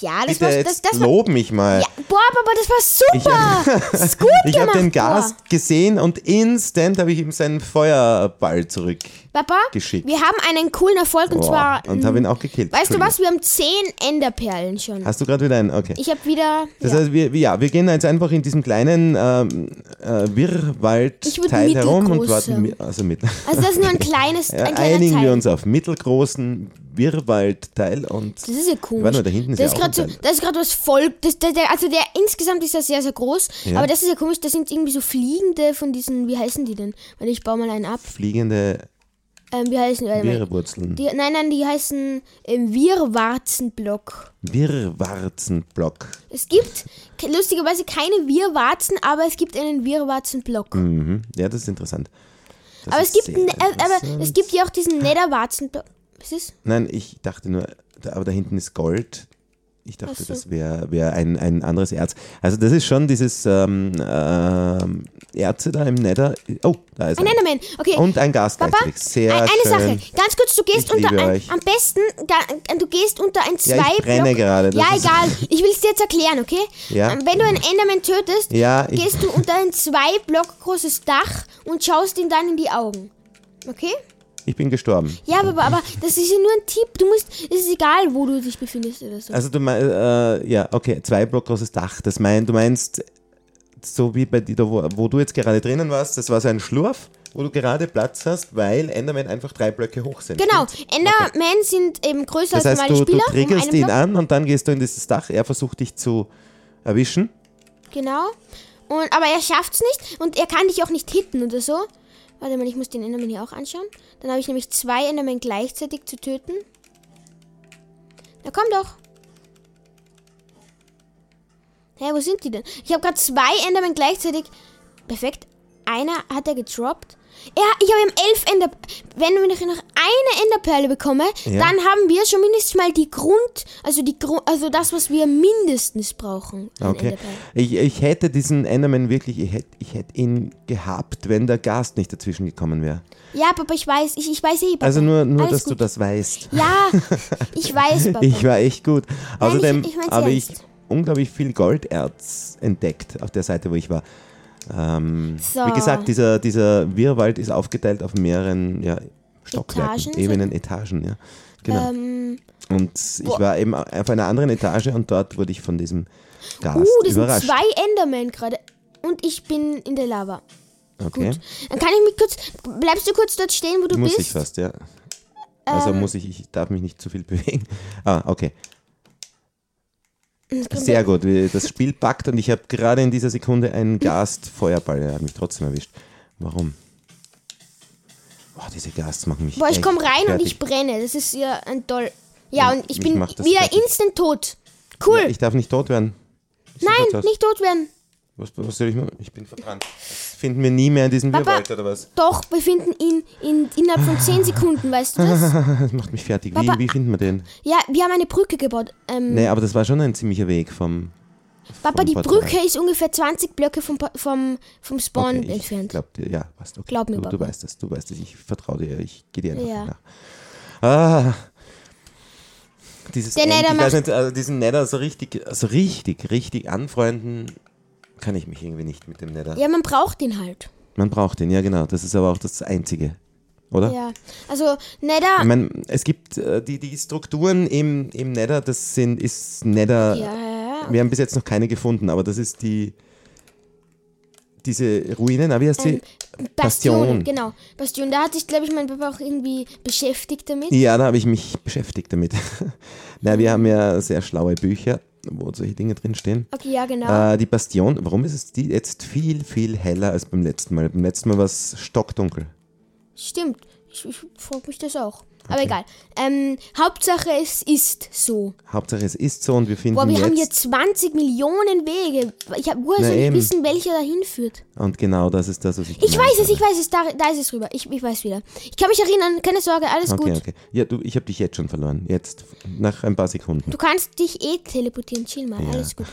[0.00, 1.80] Ja, das Bitte war, das, das war, lob mich mal.
[1.80, 3.24] ja, boah, aber das war
[3.64, 3.80] super.
[3.92, 5.44] das ist gut Ich habe den Gast boah.
[5.48, 8.98] gesehen und instant habe ich ihm seinen Feuerball zurück.
[9.32, 10.06] Papa, geschickt.
[10.06, 11.88] wir haben einen coolen Erfolg und Boah, zwar.
[11.88, 12.72] und habe ihn auch gekillt.
[12.72, 13.18] Weißt du was?
[13.20, 15.04] Wir haben zehn Enderperlen schon.
[15.04, 15.70] Hast du gerade wieder einen?
[15.70, 15.94] Okay.
[15.96, 16.64] Ich habe wieder.
[16.80, 16.98] Das ja.
[16.98, 19.70] heißt, wir, ja, wir gehen jetzt einfach in diesem kleinen ähm,
[20.02, 22.74] äh, Ich Wirrwaldteil herum und warten.
[22.78, 25.24] Also mit, also das ist nur ein kleines, ein kleiner einigen Teil.
[25.24, 29.04] wir uns auf mittelgroßen Wirrwaldteil und Das ist ja komisch.
[29.04, 31.14] Warte mal, da hinten ist das ja ist auch so, das ist gerade was voll.
[31.20, 33.48] Das, der, der, also der insgesamt ist ja sehr, sehr groß.
[33.64, 33.78] Ja.
[33.78, 34.40] Aber das ist ja komisch.
[34.40, 36.28] Das sind irgendwie so fliegende von diesen.
[36.28, 36.94] Wie heißen die denn?
[37.18, 38.00] Weil ich baue mal einen ab.
[38.00, 38.88] fliegende
[39.52, 40.22] Ähm, wie heißen mal.
[40.22, 40.94] Wirrwurzeln.
[40.94, 41.04] die?
[41.04, 44.32] Nein, nein, die heißen ähm, Wirrwarzenblock.
[44.42, 46.08] Wirrwarzenblock.
[46.30, 46.84] Es gibt
[47.26, 50.74] lustigerweise keine Wirrwarzen, aber es gibt einen Wirrwarzenblock.
[50.74, 51.22] Mhm.
[51.36, 52.10] Ja, das ist interessant.
[52.84, 55.84] Das aber ist es gibt, äh, aber es gibt ja auch diesen Netherwarzenblock.
[56.20, 56.52] Was ist?
[56.64, 57.66] Nein, ich dachte nur,
[58.00, 59.26] da, aber da hinten ist Gold.
[59.84, 60.34] Ich dachte, Ach so.
[60.34, 62.14] das wäre wär ein, ein anderes Erz.
[62.42, 66.34] Also das ist schon dieses ähm, ähm, Erze da im Nether.
[66.62, 67.30] Oh, da ist Ein er.
[67.32, 67.60] Enderman.
[67.78, 67.96] Okay.
[67.96, 69.02] Und ein Gas Papa, gleichzeitig.
[69.02, 69.98] Sehr ein- eine schön.
[69.98, 73.58] Sache, ganz kurz, du gehst Ich unter ein, am besten, ga- du gehst unter ein
[73.58, 74.36] zwei Ja, ich brenne Block.
[74.36, 76.60] gerade, das Ja, egal, ich will es dir jetzt erklären, okay?
[76.90, 77.10] Ja.
[77.12, 81.44] Ähm, Wenn du einen Enderman tötest, Ja, gehst du unter ein zwei Block großes Dach
[81.64, 83.10] und schaust ihm dann in die Augen.
[83.66, 83.94] Okay?
[84.48, 85.14] Ich bin gestorben.
[85.26, 86.96] Ja, aber, aber das ist ja nur ein Tipp.
[86.98, 89.34] Du musst, es ist egal, wo du dich befindest oder so.
[89.34, 92.00] Also du meinst, äh, ja, okay, zwei Block großes Dach.
[92.00, 93.04] Das mein, du meinst,
[93.84, 96.60] so wie bei dir, wo, wo du jetzt gerade drinnen warst, das war so ein
[96.60, 100.40] Schlurf, wo du gerade Platz hast, weil Enderman einfach drei Blöcke hoch sind.
[100.40, 100.96] Genau, Stimmt's?
[100.96, 103.24] Endermen sind eben größer Das als heißt, normale du, du Spieler.
[103.26, 103.96] um triggerst einen ihn Block.
[103.96, 105.28] an und dann gehst du in dieses Dach.
[105.28, 106.26] Er versucht dich zu
[106.84, 107.28] erwischen.
[107.92, 108.28] Genau.
[108.88, 111.76] Und, aber er schafft's nicht und er kann dich auch nicht hitten oder so.
[112.40, 113.86] Warte mal, ich muss den Enderman hier auch anschauen.
[114.20, 116.52] Dann habe ich nämlich zwei Endermen gleichzeitig zu töten.
[118.44, 118.94] Na komm doch.
[121.96, 122.62] Hä, wo sind die denn?
[122.84, 124.44] Ich habe gerade zwei Endermen gleichzeitig.
[125.08, 125.48] Perfekt.
[125.84, 127.17] Einer hat er gedroppt.
[127.56, 128.70] Ja, ich habe elf Ender...
[129.16, 131.52] Wenn wir noch eine Enderperle bekomme, Ja.
[131.58, 133.64] dann haben wir schon mindestens mal die Grund...
[133.82, 134.42] Also die Grund...
[134.46, 136.70] Also das, was wir mindestens brauchen.
[136.80, 137.16] Okay.
[137.54, 141.96] Ich, ich hätte diesen Enderman wirklich, ich hätte, ich hätte ihn gehabt, wenn der Gast
[141.96, 143.02] nicht dazwischen gekommen wäre.
[143.34, 144.86] Ja, Papa, ich weiß, ich, ich weiß eh, Papa.
[144.86, 145.80] Also nur, nur Alles dass du gut.
[145.80, 146.48] das weißt.
[146.52, 146.86] Ja,
[147.54, 148.24] ich weiß, Papa.
[148.24, 149.04] Ich war echt gut.
[149.38, 150.46] Außerdem ich- ich mein's habe ich
[150.88, 154.02] unglaublich viel Golderz entdeckt auf der Seite, wo ich war.
[154.76, 155.66] Ähm, So.
[155.66, 158.98] Wie gesagt, dieser, dieser Wirrwald ist aufgeteilt auf mehreren ja,
[159.44, 161.04] Stockwerken, Etagen, Ebenen, Etagen.
[161.04, 161.16] Ja.
[161.62, 161.90] Genau.
[161.90, 162.38] ähm,
[162.70, 163.40] und ich boah.
[163.40, 166.06] war eben auf einer anderen Etage und dort wurde ich von diesem
[166.60, 167.46] Gast uh, das sind überrascht.
[167.46, 168.58] zwei Endermen gerade.
[169.02, 170.42] Und ich bin in der Lava.
[171.04, 171.30] okay.
[171.70, 172.36] Dann kann ich mich kurz.
[172.80, 174.20] Bleibst du kurz dort stehen, wo du Muss bist?
[174.28, 174.72] ich fast, ja.
[175.64, 176.00] Also Ähm.
[176.00, 177.64] muss ich, ich darf mich nicht zu viel bewegen.
[178.04, 178.52] Ah, okay.
[180.50, 181.22] Sehr gut.
[181.52, 185.02] Das Spiel packt und ich habe gerade in dieser Sekunde einen Gastfeuerball.
[185.02, 185.90] Er hat mich trotzdem erwischt.
[186.38, 186.74] Warum?
[188.54, 189.56] Boah, diese Gasts machen mich.
[189.58, 190.46] Boah, ich komme rein und fertig.
[190.46, 191.00] ich brenne.
[191.02, 192.10] Das ist ja ein toll.
[192.50, 193.26] Ja, Und und ich bin wieder
[193.60, 193.78] fertig.
[193.84, 194.56] instant tot.
[195.04, 195.20] Cool.
[195.20, 196.14] Ja, ich darf nicht tot werden.
[196.80, 197.88] Nein, nicht tot werden.
[198.38, 199.10] Was, was soll ich machen?
[199.18, 199.84] Ich bin verbrannt.
[199.84, 201.44] Das finden wir nie mehr in diesem Papa.
[201.44, 202.08] Bierwald oder was?
[202.14, 205.40] Doch, wir finden ihn in, innerhalb von 10 Sekunden, weißt du das?
[205.80, 206.52] Das macht mich fertig.
[206.58, 206.78] Wie, Papa.
[206.78, 207.42] wie finden wir den?
[207.64, 208.94] Ja, wir haben eine Brücke gebaut.
[209.08, 211.10] Ähm, Nee, aber das war schon ein ziemlicher Weg vom.
[211.82, 212.32] Papa, vom die Portal.
[212.40, 215.90] Brücke ist ungefähr 20 Blöcke vom, vom, vom Spawn Okay, ich entfernt.
[215.90, 216.78] Glaub dir, ja, passt.
[216.78, 216.86] Okay.
[216.88, 217.48] Glaub mir, du, du Papa.
[217.48, 218.18] weißt das, du weißt das.
[218.18, 219.84] Ich vertraue dir, ich gehe dir einfach Ja.
[219.84, 219.98] nach.
[220.80, 221.34] Ah.
[223.14, 226.70] Dieses Der End, Nether ich weiß nicht, also diesen Nether so richtig, so richtig, richtig
[226.70, 227.46] anfreunden
[228.18, 229.56] kann ich mich irgendwie nicht mit dem Nether.
[229.56, 230.70] Ja, man braucht ihn halt.
[230.96, 231.86] Man braucht den, ja genau.
[231.86, 233.14] Das ist aber auch das Einzige,
[233.70, 233.92] oder?
[233.92, 234.12] Ja.
[234.48, 235.36] Also, Nether.
[235.38, 240.16] Ich meine, es gibt äh, die, die Strukturen im, im Nether, das sind, ist Nether.
[240.16, 240.92] Ja, ja, ja.
[240.92, 242.92] Wir haben bis jetzt noch keine gefunden, aber das ist die.
[244.66, 245.88] Diese Ruinen, aber wie heißt sie?
[245.88, 246.00] Ähm,
[246.56, 247.24] Bastion, Bastion.
[247.24, 247.52] genau.
[247.76, 250.72] Bastion, da hat sich, glaube ich, mein Papa auch irgendwie beschäftigt damit.
[250.72, 252.32] Ja, da habe ich mich beschäftigt damit.
[253.20, 255.00] Na, wir haben ja sehr schlaue Bücher,
[255.30, 256.46] wo solche Dinge drinstehen.
[256.52, 257.32] Okay, ja, genau.
[257.32, 260.88] Äh, die Bastion, warum ist es die jetzt viel, viel heller als beim letzten Mal?
[260.88, 262.46] Beim letzten Mal war es stockdunkel.
[263.14, 263.58] Stimmt.
[263.90, 265.24] Ich, ich frage mich das auch.
[265.48, 265.84] Aber egal.
[266.16, 268.54] Ähm, Hauptsache, es ist so.
[268.72, 270.24] Hauptsache es ist so und wir finden Boah, wir jetzt.
[270.24, 272.32] haben hier 20 Millionen Wege.
[272.56, 274.62] Ich hab, woher soll ich wissen, welcher dahin führt?
[274.76, 276.52] und genau das ist das, was ich Ich weiß es, habe.
[276.52, 277.68] ich weiß es, da, da ist es rüber.
[277.72, 278.42] Ich, ich weiß wieder.
[278.64, 280.36] Ich kann mich erinnern, keine Sorge, alles Okay, gut.
[280.38, 280.54] okay.
[280.72, 282.04] Ja, du, ich habe dich jetzt schon verloren.
[282.08, 282.44] Jetzt,
[282.78, 283.70] nach ein paar Sekunden.
[283.70, 286.06] Du kannst dich eh teleportieren, chill mal, alles gut.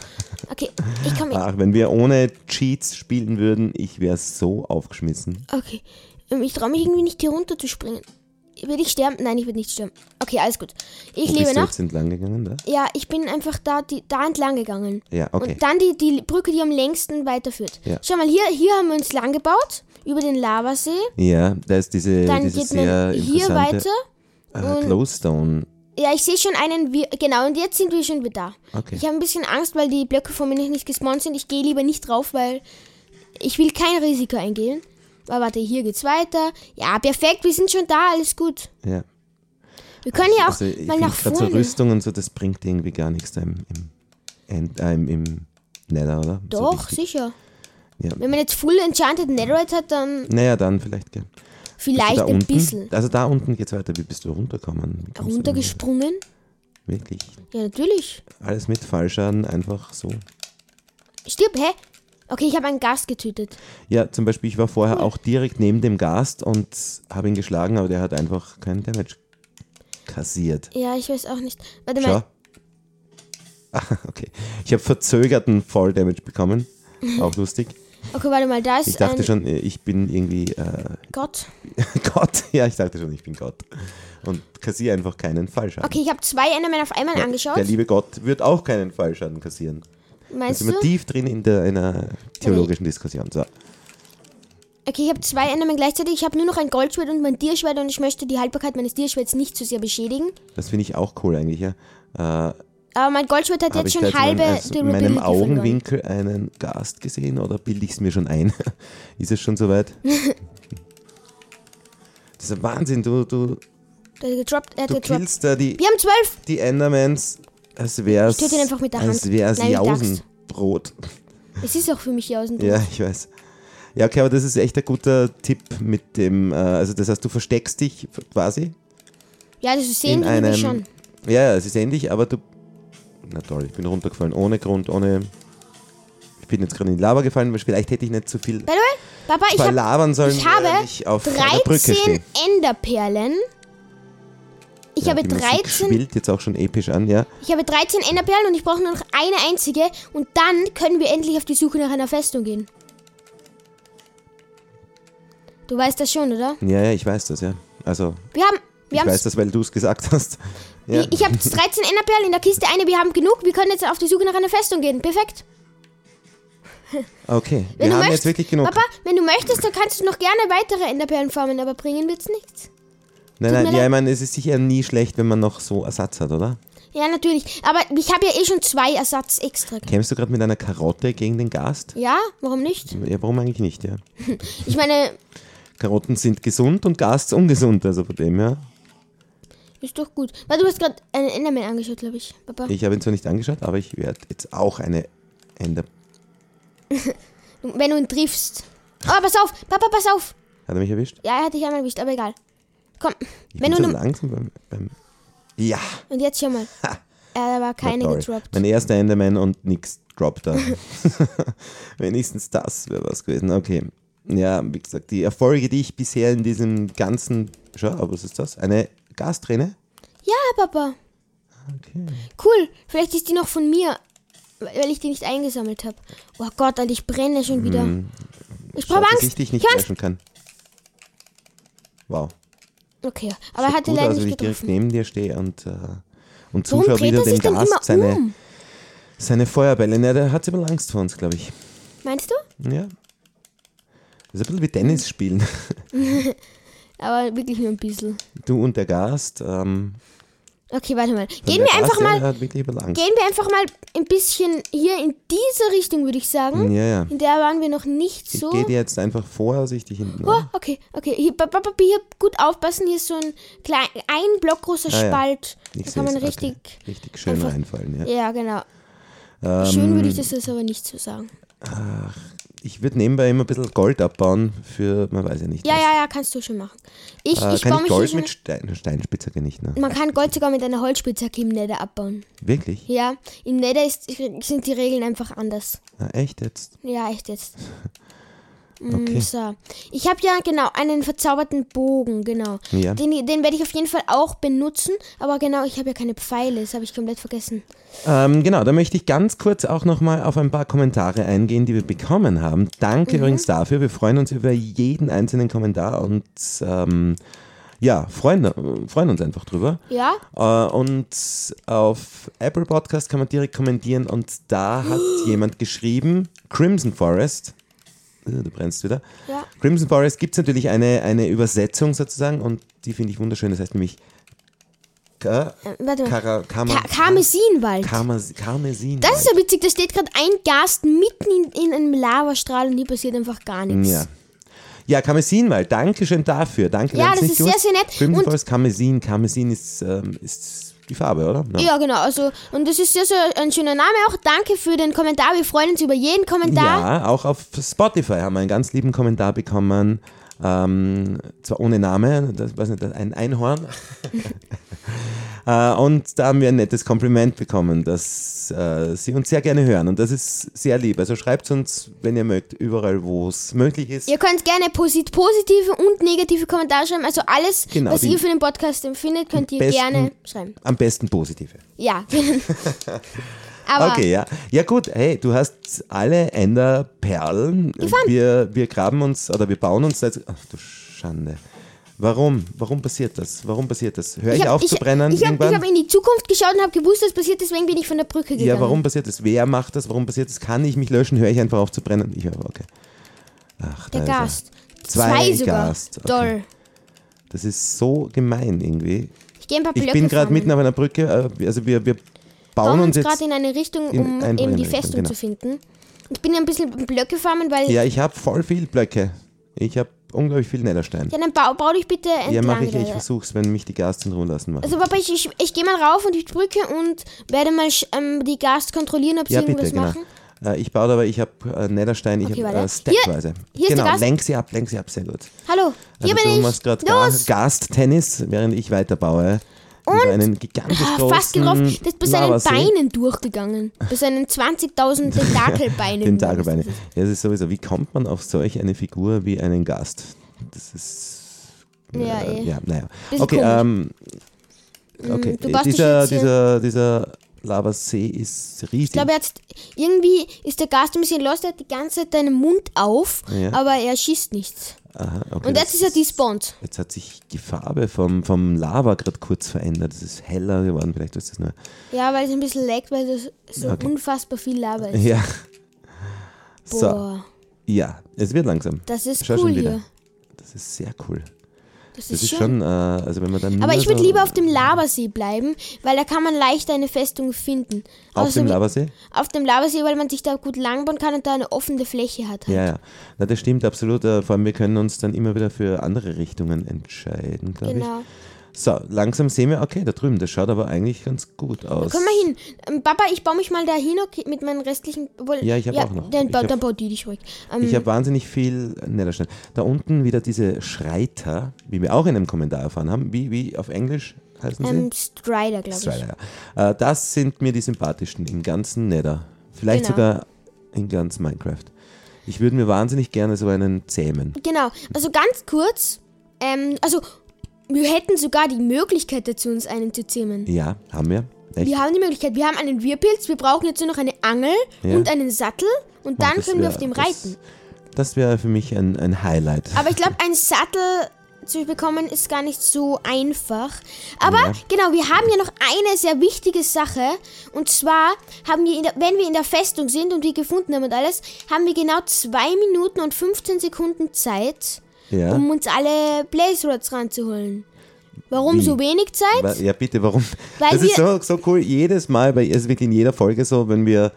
[0.49, 0.69] Okay,
[1.05, 1.37] ich kann mich.
[1.45, 5.45] Ach, wenn wir ohne Cheats spielen würden, ich wäre so aufgeschmissen.
[5.51, 5.81] Okay,
[6.31, 8.01] ähm, ich traue mich irgendwie nicht hier runter zu springen.
[8.63, 9.17] Will ich sterben?
[9.21, 9.91] Nein, ich will nicht sterben.
[10.19, 10.73] Okay, alles gut.
[11.13, 11.67] Ich Wo lebe bist du noch.
[11.67, 12.55] jetzt entlang gegangen, da?
[12.65, 15.01] Ja, ich bin einfach da, die, da entlang gegangen.
[15.11, 15.51] Ja, okay.
[15.53, 17.79] Und dann die, die Brücke, die am längsten weiterführt.
[17.83, 17.99] Ja.
[18.01, 20.91] Schau mal, hier, hier haben wir uns lang gebaut, über den Lavasee.
[21.17, 23.89] Ja, da ist diese, Dann diese geht sehr man hier weiter.
[24.53, 25.63] äh, Glowstone.
[25.97, 28.77] Ja, ich sehe schon einen, Wir- genau, und jetzt sind wir schon wieder da.
[28.79, 28.95] Okay.
[28.95, 31.35] Ich habe ein bisschen Angst, weil die Blöcke vor mir noch nicht gespawnt sind.
[31.35, 32.61] Ich gehe lieber nicht drauf, weil
[33.41, 34.81] ich will kein Risiko eingehen.
[35.29, 36.51] Aber warte, hier geht's weiter.
[36.75, 38.69] Ja, perfekt, wir sind schon da, alles gut.
[38.85, 39.03] Ja.
[40.03, 41.55] Wir können ja auch Also mal nach gerade so vorne.
[41.55, 43.89] Rüstung und so, das bringt irgendwie gar nichts da im, im,
[44.47, 45.23] End, äh, im, im
[45.89, 46.41] Nether, oder?
[46.51, 47.11] So Doch, richtig.
[47.11, 47.31] sicher.
[47.99, 48.11] Ja.
[48.17, 51.23] Wenn man jetzt Full Enchanted Netherite hat, dann Naja, dann vielleicht, gell.
[51.23, 51.43] Bist
[51.77, 52.45] vielleicht ein unten?
[52.53, 52.91] bisschen.
[52.91, 53.93] Also da unten geht's weiter.
[53.95, 55.11] Wie bist du runtergekommen?
[55.19, 56.13] Runtergesprungen?
[56.87, 57.21] Wirklich.
[57.53, 58.21] Ja, natürlich.
[58.41, 60.09] Alles mit Fallschaden, einfach so.
[61.27, 61.71] Stirb, hä?
[62.27, 63.55] Okay, ich habe einen Gast getötet.
[63.87, 66.67] Ja, zum Beispiel, ich war vorher auch direkt neben dem Gast und
[67.13, 69.15] habe ihn geschlagen, aber der hat einfach keinen Damage
[70.05, 70.69] kassiert.
[70.73, 71.59] Ja, ich weiß auch nicht.
[71.85, 72.09] Warte Schau.
[72.09, 72.23] mal.
[73.73, 74.29] Ah, okay.
[74.65, 76.65] Ich habe verzögerten Fall Damage bekommen.
[77.19, 77.67] Auch lustig.
[78.13, 81.47] Okay, warte mal, da ist Ich dachte schon, äh, ich bin irgendwie äh, Gott.
[82.13, 82.43] Gott.
[82.51, 83.55] Ja, ich dachte schon, ich bin Gott.
[84.25, 85.85] Und kassiere einfach keinen Fallschaden.
[85.85, 87.57] Okay, ich habe zwei Endermen auf einmal angeschaut.
[87.57, 89.83] Der liebe Gott wird auch keinen Fallschaden kassieren.
[90.37, 90.81] Meinst sind wir du?
[90.81, 93.29] tief drin in der, einer theologischen Diskussion.
[93.31, 93.41] So.
[94.87, 96.13] Okay, ich habe zwei Endermen gleichzeitig.
[96.15, 98.93] Ich habe nur noch ein Goldschwert und mein Tierschwert und ich möchte die Haltbarkeit meines
[98.93, 100.29] Tierschwerts nicht zu sehr beschädigen.
[100.55, 101.69] Das finde ich auch cool eigentlich, ja.
[102.17, 102.53] Äh,
[102.93, 104.91] Aber mein Goldschwert hat Habe jetzt ich da schon jetzt halbe meinem, also in meinem
[105.15, 105.41] Durability verloren.
[105.41, 108.53] Augenwinkel einen Gast gesehen oder bilde ich es mir schon ein?
[109.17, 109.93] Ist es schon soweit?
[110.03, 110.13] das
[112.45, 113.57] ist ein Wahnsinn, du, du,
[114.21, 115.19] Der hat gedroppt, er hat du gedroppt.
[115.19, 116.37] killst da die, Wir haben zwölf!
[116.47, 117.39] die Endermans,
[117.77, 119.09] als wär's, Ich töte ihn einfach mit der Hand.
[119.09, 119.71] als wär's Nein.
[119.71, 120.93] Jausenbrot.
[121.63, 122.59] Es ist auch für mich Jausen.
[122.63, 123.29] Ja, ich weiß.
[123.95, 127.23] Ja, okay, aber das ist echt ein guter Tipp mit dem, äh, also das heißt,
[127.23, 128.73] du versteckst dich quasi
[129.61, 130.83] ja, das in wir einem, schon.
[131.27, 132.37] ja, ja, es ist ähnlich, aber du,
[133.33, 135.21] na toll, ich bin runtergefallen, ohne Grund, ohne,
[136.41, 138.59] ich bin jetzt gerade in die Lava gefallen, weil vielleicht hätte ich nicht zu viel
[138.59, 138.77] By the way,
[139.27, 142.21] Papa, ich habe verlabern sollen, ich habe ich auf einer Brücke 13 stehe.
[142.45, 143.33] Enderperlen.
[145.05, 147.25] Ich habe die Musik 13 schwillt jetzt auch schon episch an, ja.
[147.41, 149.81] Ich habe 13 Enderperlen und ich brauche nur noch eine einzige
[150.13, 152.67] und dann können wir endlich auf die Suche nach einer Festung gehen.
[155.67, 156.55] Du weißt das schon, oder?
[156.61, 157.53] Ja, ja, ich weiß das, ja.
[157.83, 158.57] Also, Wir haben
[158.89, 160.37] wir ich weiß das, weil du es gesagt hast.
[160.87, 161.01] Ja.
[161.01, 163.83] ich, ich habe 13 Enderperlen in der Kiste, eine, wir haben genug, wir können jetzt
[163.89, 165.01] auf die Suche nach einer Festung gehen.
[165.01, 165.43] Perfekt.
[167.25, 168.67] Okay, Wenn wir du haben möchtest, jetzt wirklich genug.
[168.67, 172.29] Papa, wenn du möchtest, dann kannst du noch gerne weitere Enderperlen farmen, aber bringen wird's
[172.29, 172.69] nichts.
[173.39, 176.21] Nein, nein, ja, ich meine, es ist sicher nie schlecht, wenn man noch so Ersatz
[176.21, 176.57] hat, oder?
[176.93, 177.61] Ja, natürlich.
[177.63, 179.79] Aber ich habe ja eh schon zwei Ersatz extra.
[179.79, 181.93] Kämpfst du gerade mit einer Karotte gegen den Gast?
[181.97, 182.93] Ja, warum nicht?
[183.05, 183.97] Ja, warum eigentlich nicht, ja?
[184.65, 185.11] Ich meine,
[185.77, 188.55] Karotten sind gesund und Gast ungesund, also von dem, ja.
[189.81, 190.31] ist doch gut.
[190.47, 192.67] Weil du hast gerade einen Enderman angeschaut, glaube ich, Papa.
[192.69, 195.05] Ich habe ihn zwar nicht angeschaut, aber ich werde jetzt auch eine
[195.59, 195.83] Ender.
[197.61, 198.63] Wenn du ihn triffst.
[199.05, 200.33] Oh, pass auf, Papa, pass auf.
[200.65, 201.17] Hat er mich erwischt?
[201.25, 202.33] Ja, er hat dich einmal erwischt, aber egal.
[202.99, 203.13] Komm,
[203.53, 204.89] Ich wenn du, so ne- langsam beim, beim
[205.57, 205.79] Ja.
[206.09, 206.67] Und jetzt schau mal.
[207.33, 208.49] Er war keine gedroppt.
[208.53, 210.55] Mein erster Enderman und nix droppt da.
[211.97, 213.51] Wenigstens das wäre was gewesen.
[213.51, 213.83] Okay.
[214.27, 217.51] Ja, wie gesagt, die Erfolge, die ich bisher in diesem ganzen.
[217.75, 218.57] Schau, aber was ist das?
[218.57, 219.75] Eine Gasträne?
[220.23, 220.93] Ja, Papa.
[221.77, 222.05] Okay.
[222.43, 222.69] Cool.
[222.87, 223.97] Vielleicht ist die noch von mir,
[224.59, 225.97] weil ich die nicht eingesammelt habe.
[226.39, 227.85] Oh Gott, Alter, ich brenne schon wieder.
[228.73, 229.23] Ich Schade, brauche dass Angst.
[229.23, 230.17] ich dich nicht Ich treffen kann.
[232.07, 232.29] Wow.
[233.05, 235.37] Okay, aber er Sieht hat die gut leider aus, nicht ich direkt neben dir stehe
[235.37, 235.71] und, äh,
[236.51, 238.33] und zuschaue, wie dreht du er dem Gast seine, um?
[239.17, 239.99] seine Feuerbälle.
[239.99, 241.51] Na, der hat ein bisschen Angst vor uns, glaube ich.
[242.03, 242.69] Meinst du?
[242.71, 242.87] Ja.
[244.31, 245.43] Das ist ein bisschen wie Tennis spielen.
[246.97, 248.17] Aber wirklich nur ein bisschen.
[248.45, 249.41] Du und der Gast.
[249.45, 249.93] Ähm,
[250.71, 251.27] Okay, warte mal.
[251.27, 253.63] Gehen wir einfach mal, gehen wir einfach mal
[253.95, 256.71] ein bisschen hier in diese Richtung, würde ich sagen.
[256.71, 257.01] Ja, ja.
[257.07, 258.49] In der waren wir noch nicht Ich so.
[258.49, 260.27] gehe dir jetzt einfach vorsichtig hinten.
[260.27, 261.13] Oh, okay, okay.
[261.15, 261.33] Hier,
[262.17, 262.87] gut aufpassen.
[262.87, 265.07] Hier ist so ein klein, ein Block großer Ah, ja.
[265.07, 265.57] Spalt.
[265.75, 266.45] Ich da kann man seh's, okay.
[266.47, 266.79] richtig.
[266.87, 267.99] Richtig schön einfach- reinfallen.
[268.07, 268.13] Ja.
[268.13, 268.61] Ja, genau.
[269.43, 271.29] Ähm, Schön würde ich das jetzt aber nicht so sagen.
[272.65, 275.67] Ich würde nebenbei immer ein bisschen Gold abbauen für, man weiß ja nicht.
[275.67, 275.81] Ja, was.
[275.83, 276.75] ja, ja, kannst du schon machen.
[277.21, 278.27] Ich, Äh, ich kann ich Gold mit.
[278.27, 279.75] Stein, Steinspitzhacke nicht, ne?
[279.79, 282.25] Man kann Gold sogar mit einer Holzspitzhacke im Nether abbauen.
[282.41, 282.87] Wirklich?
[282.87, 284.09] Ja, im Nether ist,
[284.43, 285.79] sind die Regeln einfach anders.
[285.99, 286.79] Ah, echt jetzt?
[286.81, 287.53] Ja, echt jetzt.
[288.93, 289.19] Okay.
[289.19, 289.55] So.
[289.91, 292.59] Ich habe ja genau einen verzauberten Bogen, genau.
[292.71, 292.93] Ja.
[292.93, 296.13] Den, den werde ich auf jeden Fall auch benutzen, aber genau, ich habe ja keine
[296.13, 297.63] Pfeile, das habe ich komplett vergessen.
[298.05, 301.73] Ähm, genau, da möchte ich ganz kurz auch nochmal auf ein paar Kommentare eingehen, die
[301.73, 302.67] wir bekommen haben.
[302.79, 303.81] Danke übrigens dafür.
[303.81, 306.25] Wir freuen uns über jeden einzelnen Kommentar und
[306.61, 307.15] ähm,
[307.79, 308.51] ja, freuen,
[308.87, 309.79] freuen uns einfach drüber.
[309.89, 310.13] Ja?
[310.35, 311.07] Äh, und
[311.65, 317.53] auf Apple Podcast kann man direkt kommentieren und da hat jemand geschrieben, Crimson Forest,
[318.25, 319.01] du brennst wieder.
[319.27, 319.45] Ja.
[319.61, 323.51] Crimson Forest gibt es natürlich eine, eine Übersetzung sozusagen und die finde ich wunderschön.
[323.51, 323.97] Das heißt nämlich
[325.19, 326.09] Ka Äh, warte mal.
[326.09, 327.85] Kara, Kama, Ka Karmesinwald.
[327.85, 328.33] Karmas.
[328.33, 328.41] Das
[329.21, 332.85] ist ja witzig, da steht gerade ein Gast mitten in, in einem Lavastrahl und hier
[332.85, 333.91] passiert einfach gar nichts.
[333.91, 334.05] ja.
[334.87, 336.69] Ja, Karmesinwald, danke schön dafür.
[336.69, 337.87] Danke, Ja, das ist sehr, sehr nett.
[337.89, 338.99] Crimson Und- Forest, Karmesin.
[338.99, 341.43] Karmesin ist, ähm, ist die Farbe, oder?
[341.57, 342.01] Ja, genau.
[342.01, 344.15] Also, und das ist sehr, sehr ein schöner Name auch.
[344.23, 345.33] Danke für den Kommentar.
[345.35, 346.79] Wir freuen uns über jeden Kommentar.
[346.79, 349.99] Ja, auch auf Spotify haben wir einen ganz lieben Kommentar bekommen.
[350.43, 353.65] Ähm, zwar ohne Name, das weiß nicht, ein Einhorn.
[355.45, 359.63] äh, und da haben wir ein nettes Kompliment bekommen, dass äh, Sie uns sehr gerne
[359.65, 359.87] hören.
[359.87, 360.99] Und das ist sehr lieb.
[360.99, 364.07] Also schreibt uns, wenn ihr mögt, überall, wo es möglich ist.
[364.09, 367.05] Ihr könnt gerne posit positive und negative Kommentare schreiben.
[367.05, 370.55] Also alles, Genau, was ihr für den Podcast empfindet, könnt ihr besten- gerne schreiben.
[370.63, 371.53] Am besten positive.
[371.77, 372.05] Ja.
[373.67, 374.25] Aber Okay, ja.
[374.51, 377.71] Ja gut, hey, du hast alle Enderperlen.
[378.05, 380.19] Wir, wir graben uns oder wir bauen uns seit.
[380.27, 381.37] Ach du Schande.
[381.97, 382.43] Warum?
[382.57, 383.47] Warum passiert das?
[383.47, 384.17] Warum passiert das?
[384.21, 386.71] Hör ich, hab- auf zu brennen Ich habe hab in die Zukunft geschaut und habe
[386.77, 388.47] gewusst, was passiert, deswegen bin ich von der Brücke gegangen.
[388.47, 389.23] ja, warum passiert das?
[389.23, 389.87] Wer macht das?
[389.87, 390.39] Warum passiert das?
[390.41, 391.17] Kann ich mich löschen?
[391.17, 392.11] Höre ich einfach auf zu brennen?
[392.15, 392.63] Ich höre, okay.
[393.61, 394.07] Ach, Der er.
[394.07, 394.51] Gast.
[394.83, 395.67] Zwei Zwei sogar.
[395.69, 396.07] Gast, okay.
[396.07, 396.43] Toll.
[397.29, 399.09] Das ist so gemein irgendwie.
[399.39, 401.29] Ich gehe ein paar Ich Blöcke bin gerade mitten auf einer Brücke.
[401.39, 401.95] äh, Also wir, wir
[402.55, 403.05] bauen uns jetzt.
[403.07, 405.09] gerade in eine Richtung, um eben die Richtung, Festung genau.
[405.09, 405.59] zu finden.
[406.09, 409.11] Ich bin ein bisschen Blöcke farmen, weil Ja, ich habe voll viel Blöcke.
[409.55, 411.09] Ich habe unglaublich viel Netherstein.
[411.11, 412.33] Ja, dann bau, bau dich bitte entlang.
[412.33, 412.73] Ja, mache ich.
[412.75, 414.53] Ich versuch's, wenn mich die Gast in Ruhe lassen.
[414.53, 414.63] Mach.
[414.63, 418.23] also Papa, ich, ich, ich gehe mal rauf und die Brücke und werde mal ähm,
[418.23, 419.87] die Gast kontrollieren, ob sie ja, irgendwas bitte, genau.
[419.87, 420.05] machen.
[420.43, 423.33] Äh, ich baue aber, ich habe äh, Netherstein, ich Okay, habe äh, Stepweise.
[423.53, 425.19] Hier- hier genau, lenk sie ab, lenk sie ab, sehr gut.
[425.47, 426.43] Hallo, hier Also bin du ich.
[426.43, 426.85] machst gerade!
[427.25, 429.39] Gast-Tennis, während ich weiterbaue.
[429.85, 431.63] Und einen gigantisch großen fast getroffen.
[431.65, 432.41] Das ist bei seinen.
[432.41, 433.71] Beinen durchgegangen.
[433.77, 436.03] Bei seinen 20.000 Tentakelbeinen.
[436.03, 436.63] Tentakelbeine.
[436.63, 440.03] Ja, das ist sowieso, wie kommt man auf solch eine Figur wie einen Gast?
[440.51, 441.21] Das ist.
[441.93, 442.43] Ja, äh, eh.
[442.43, 442.87] ja naja.
[443.09, 443.91] Bisschen Okay, ähm,
[445.09, 445.37] okay.
[445.37, 447.07] dich dieser, dieser, dieser
[447.45, 448.85] Lavasee ist riesig.
[448.87, 449.33] Ich glaube, hat,
[449.75, 453.23] irgendwie ist der Gast ein bisschen lost, er hat die ganze Zeit seinen Mund auf,
[453.31, 453.53] Ja.
[453.53, 454.75] aber er schießt nichts.
[454.97, 456.55] Aha, okay, Und das jetzt ist er despawned.
[456.61, 459.91] Jetzt hat sich die Farbe vom, vom Lava gerade kurz verändert.
[459.91, 461.53] Es ist heller geworden, vielleicht ist das nur.
[461.91, 463.85] Ja, weil es ein bisschen leckt, weil das so Okay.
[463.87, 465.03] unfassbar viel Lava ist.
[465.03, 465.21] Ja.
[466.63, 467.25] So, Boah,
[467.65, 468.81] ja, es wird langsam.
[468.85, 469.71] das ist Schau cool schon wieder.
[469.71, 469.83] hier.
[470.37, 471.23] Das ist sehr cool.
[471.95, 473.63] Das, Das ist, ist schon, äh, also wenn man dann.
[473.63, 476.87] Aber ich würde so lieber auf dem Lavasee bleiben, weil da kann man leichter eine
[476.87, 477.83] Festung finden.
[478.13, 478.87] Auf Außer dem Lavasee?
[479.11, 482.27] Auf dem Lavasee, weil man sich da gut langbauen kann und da eine offene Fläche
[482.27, 482.47] hat.
[482.47, 482.79] Ja, ja.
[483.17, 484.03] Na, das stimmt absolut.
[484.05, 487.99] Äh, Vor allem, wir können uns dann immer wieder für andere Richtungen entscheiden, glaube Genau.
[488.01, 488.24] ich.
[488.55, 491.91] So, langsam sehen wir, okay, da drüben, das schaut aber eigentlich ganz gut aus.
[491.91, 492.35] Komm mal hin.
[492.67, 495.09] Ähm, Papa, ich baue mich mal da hin okay, mit meinen restlichen.
[495.19, 496.09] Obwohl, Ja, ich hab auch noch.
[496.09, 497.19] Dann, ba hab- dann bau die dich ruhig.
[497.53, 499.29] Ähm, Ich habe wahnsinnig viel Niederschnitt.
[499.53, 503.11] Da unten wieder diese Schreiter, wie wir auch in einem Kommentar erfahren haben.
[503.11, 504.71] Wie, wie auf Englisch heißen sie?
[504.71, 505.75] ähm, Strider, glaube ich.
[505.77, 506.15] Strider,
[506.55, 506.69] ja.
[506.71, 509.25] Äh, das sind mir die sympathischsten im ganzen Nether.
[509.51, 509.95] Vielleicht Genau.
[509.95, 510.25] sogar
[510.73, 511.63] in ganz Minecraft.
[512.27, 514.33] Ich würde mir wahnsinnig gerne so einen zähmen.
[514.43, 514.69] Genau.
[514.93, 515.99] Also ganz kurz.
[516.39, 517.01] Ähm, also,
[517.67, 520.45] wir hätten sogar die Möglichkeit dazu, uns einen zu zähmen.
[520.47, 521.23] Ja, haben wir.
[521.55, 521.67] Echt?
[521.67, 522.35] Wir haben die Möglichkeit.
[522.35, 523.27] Wir haben einen Wirrpilz.
[523.27, 524.95] Wir brauchen jetzt nur noch eine Angel Ja.
[524.95, 525.67] und einen Sattel.
[526.03, 527.37] Und dann können wir auf dem das- reiten.
[527.95, 529.69] Das wäre für mich ein, ein Highlight.
[529.75, 530.81] Aber ich glaube, einen Sattel
[531.45, 533.71] zu bekommen ist gar nicht so einfach.
[534.19, 534.51] Aber Ja.
[534.67, 537.01] genau, wir haben ja noch eine sehr wichtige Sache.
[537.53, 538.11] Und zwar
[538.49, 540.91] haben wir, in der, wenn wir in der Festung sind und wir gefunden haben und
[540.93, 545.33] alles, haben wir genau 2 Minuten und 15 Sekunden Zeit, ja.
[545.33, 547.65] um uns alle Blaze Rods ranzuholen.
[548.29, 548.61] Warum Wie?
[548.61, 549.59] so wenig Zeit?
[549.59, 550.23] Ja, bitte, warum?
[550.59, 551.59] Weil das ist so, so cool.
[551.59, 554.11] Jedes Mal, bei, es ist wirklich in jeder Folge so, wenn wir,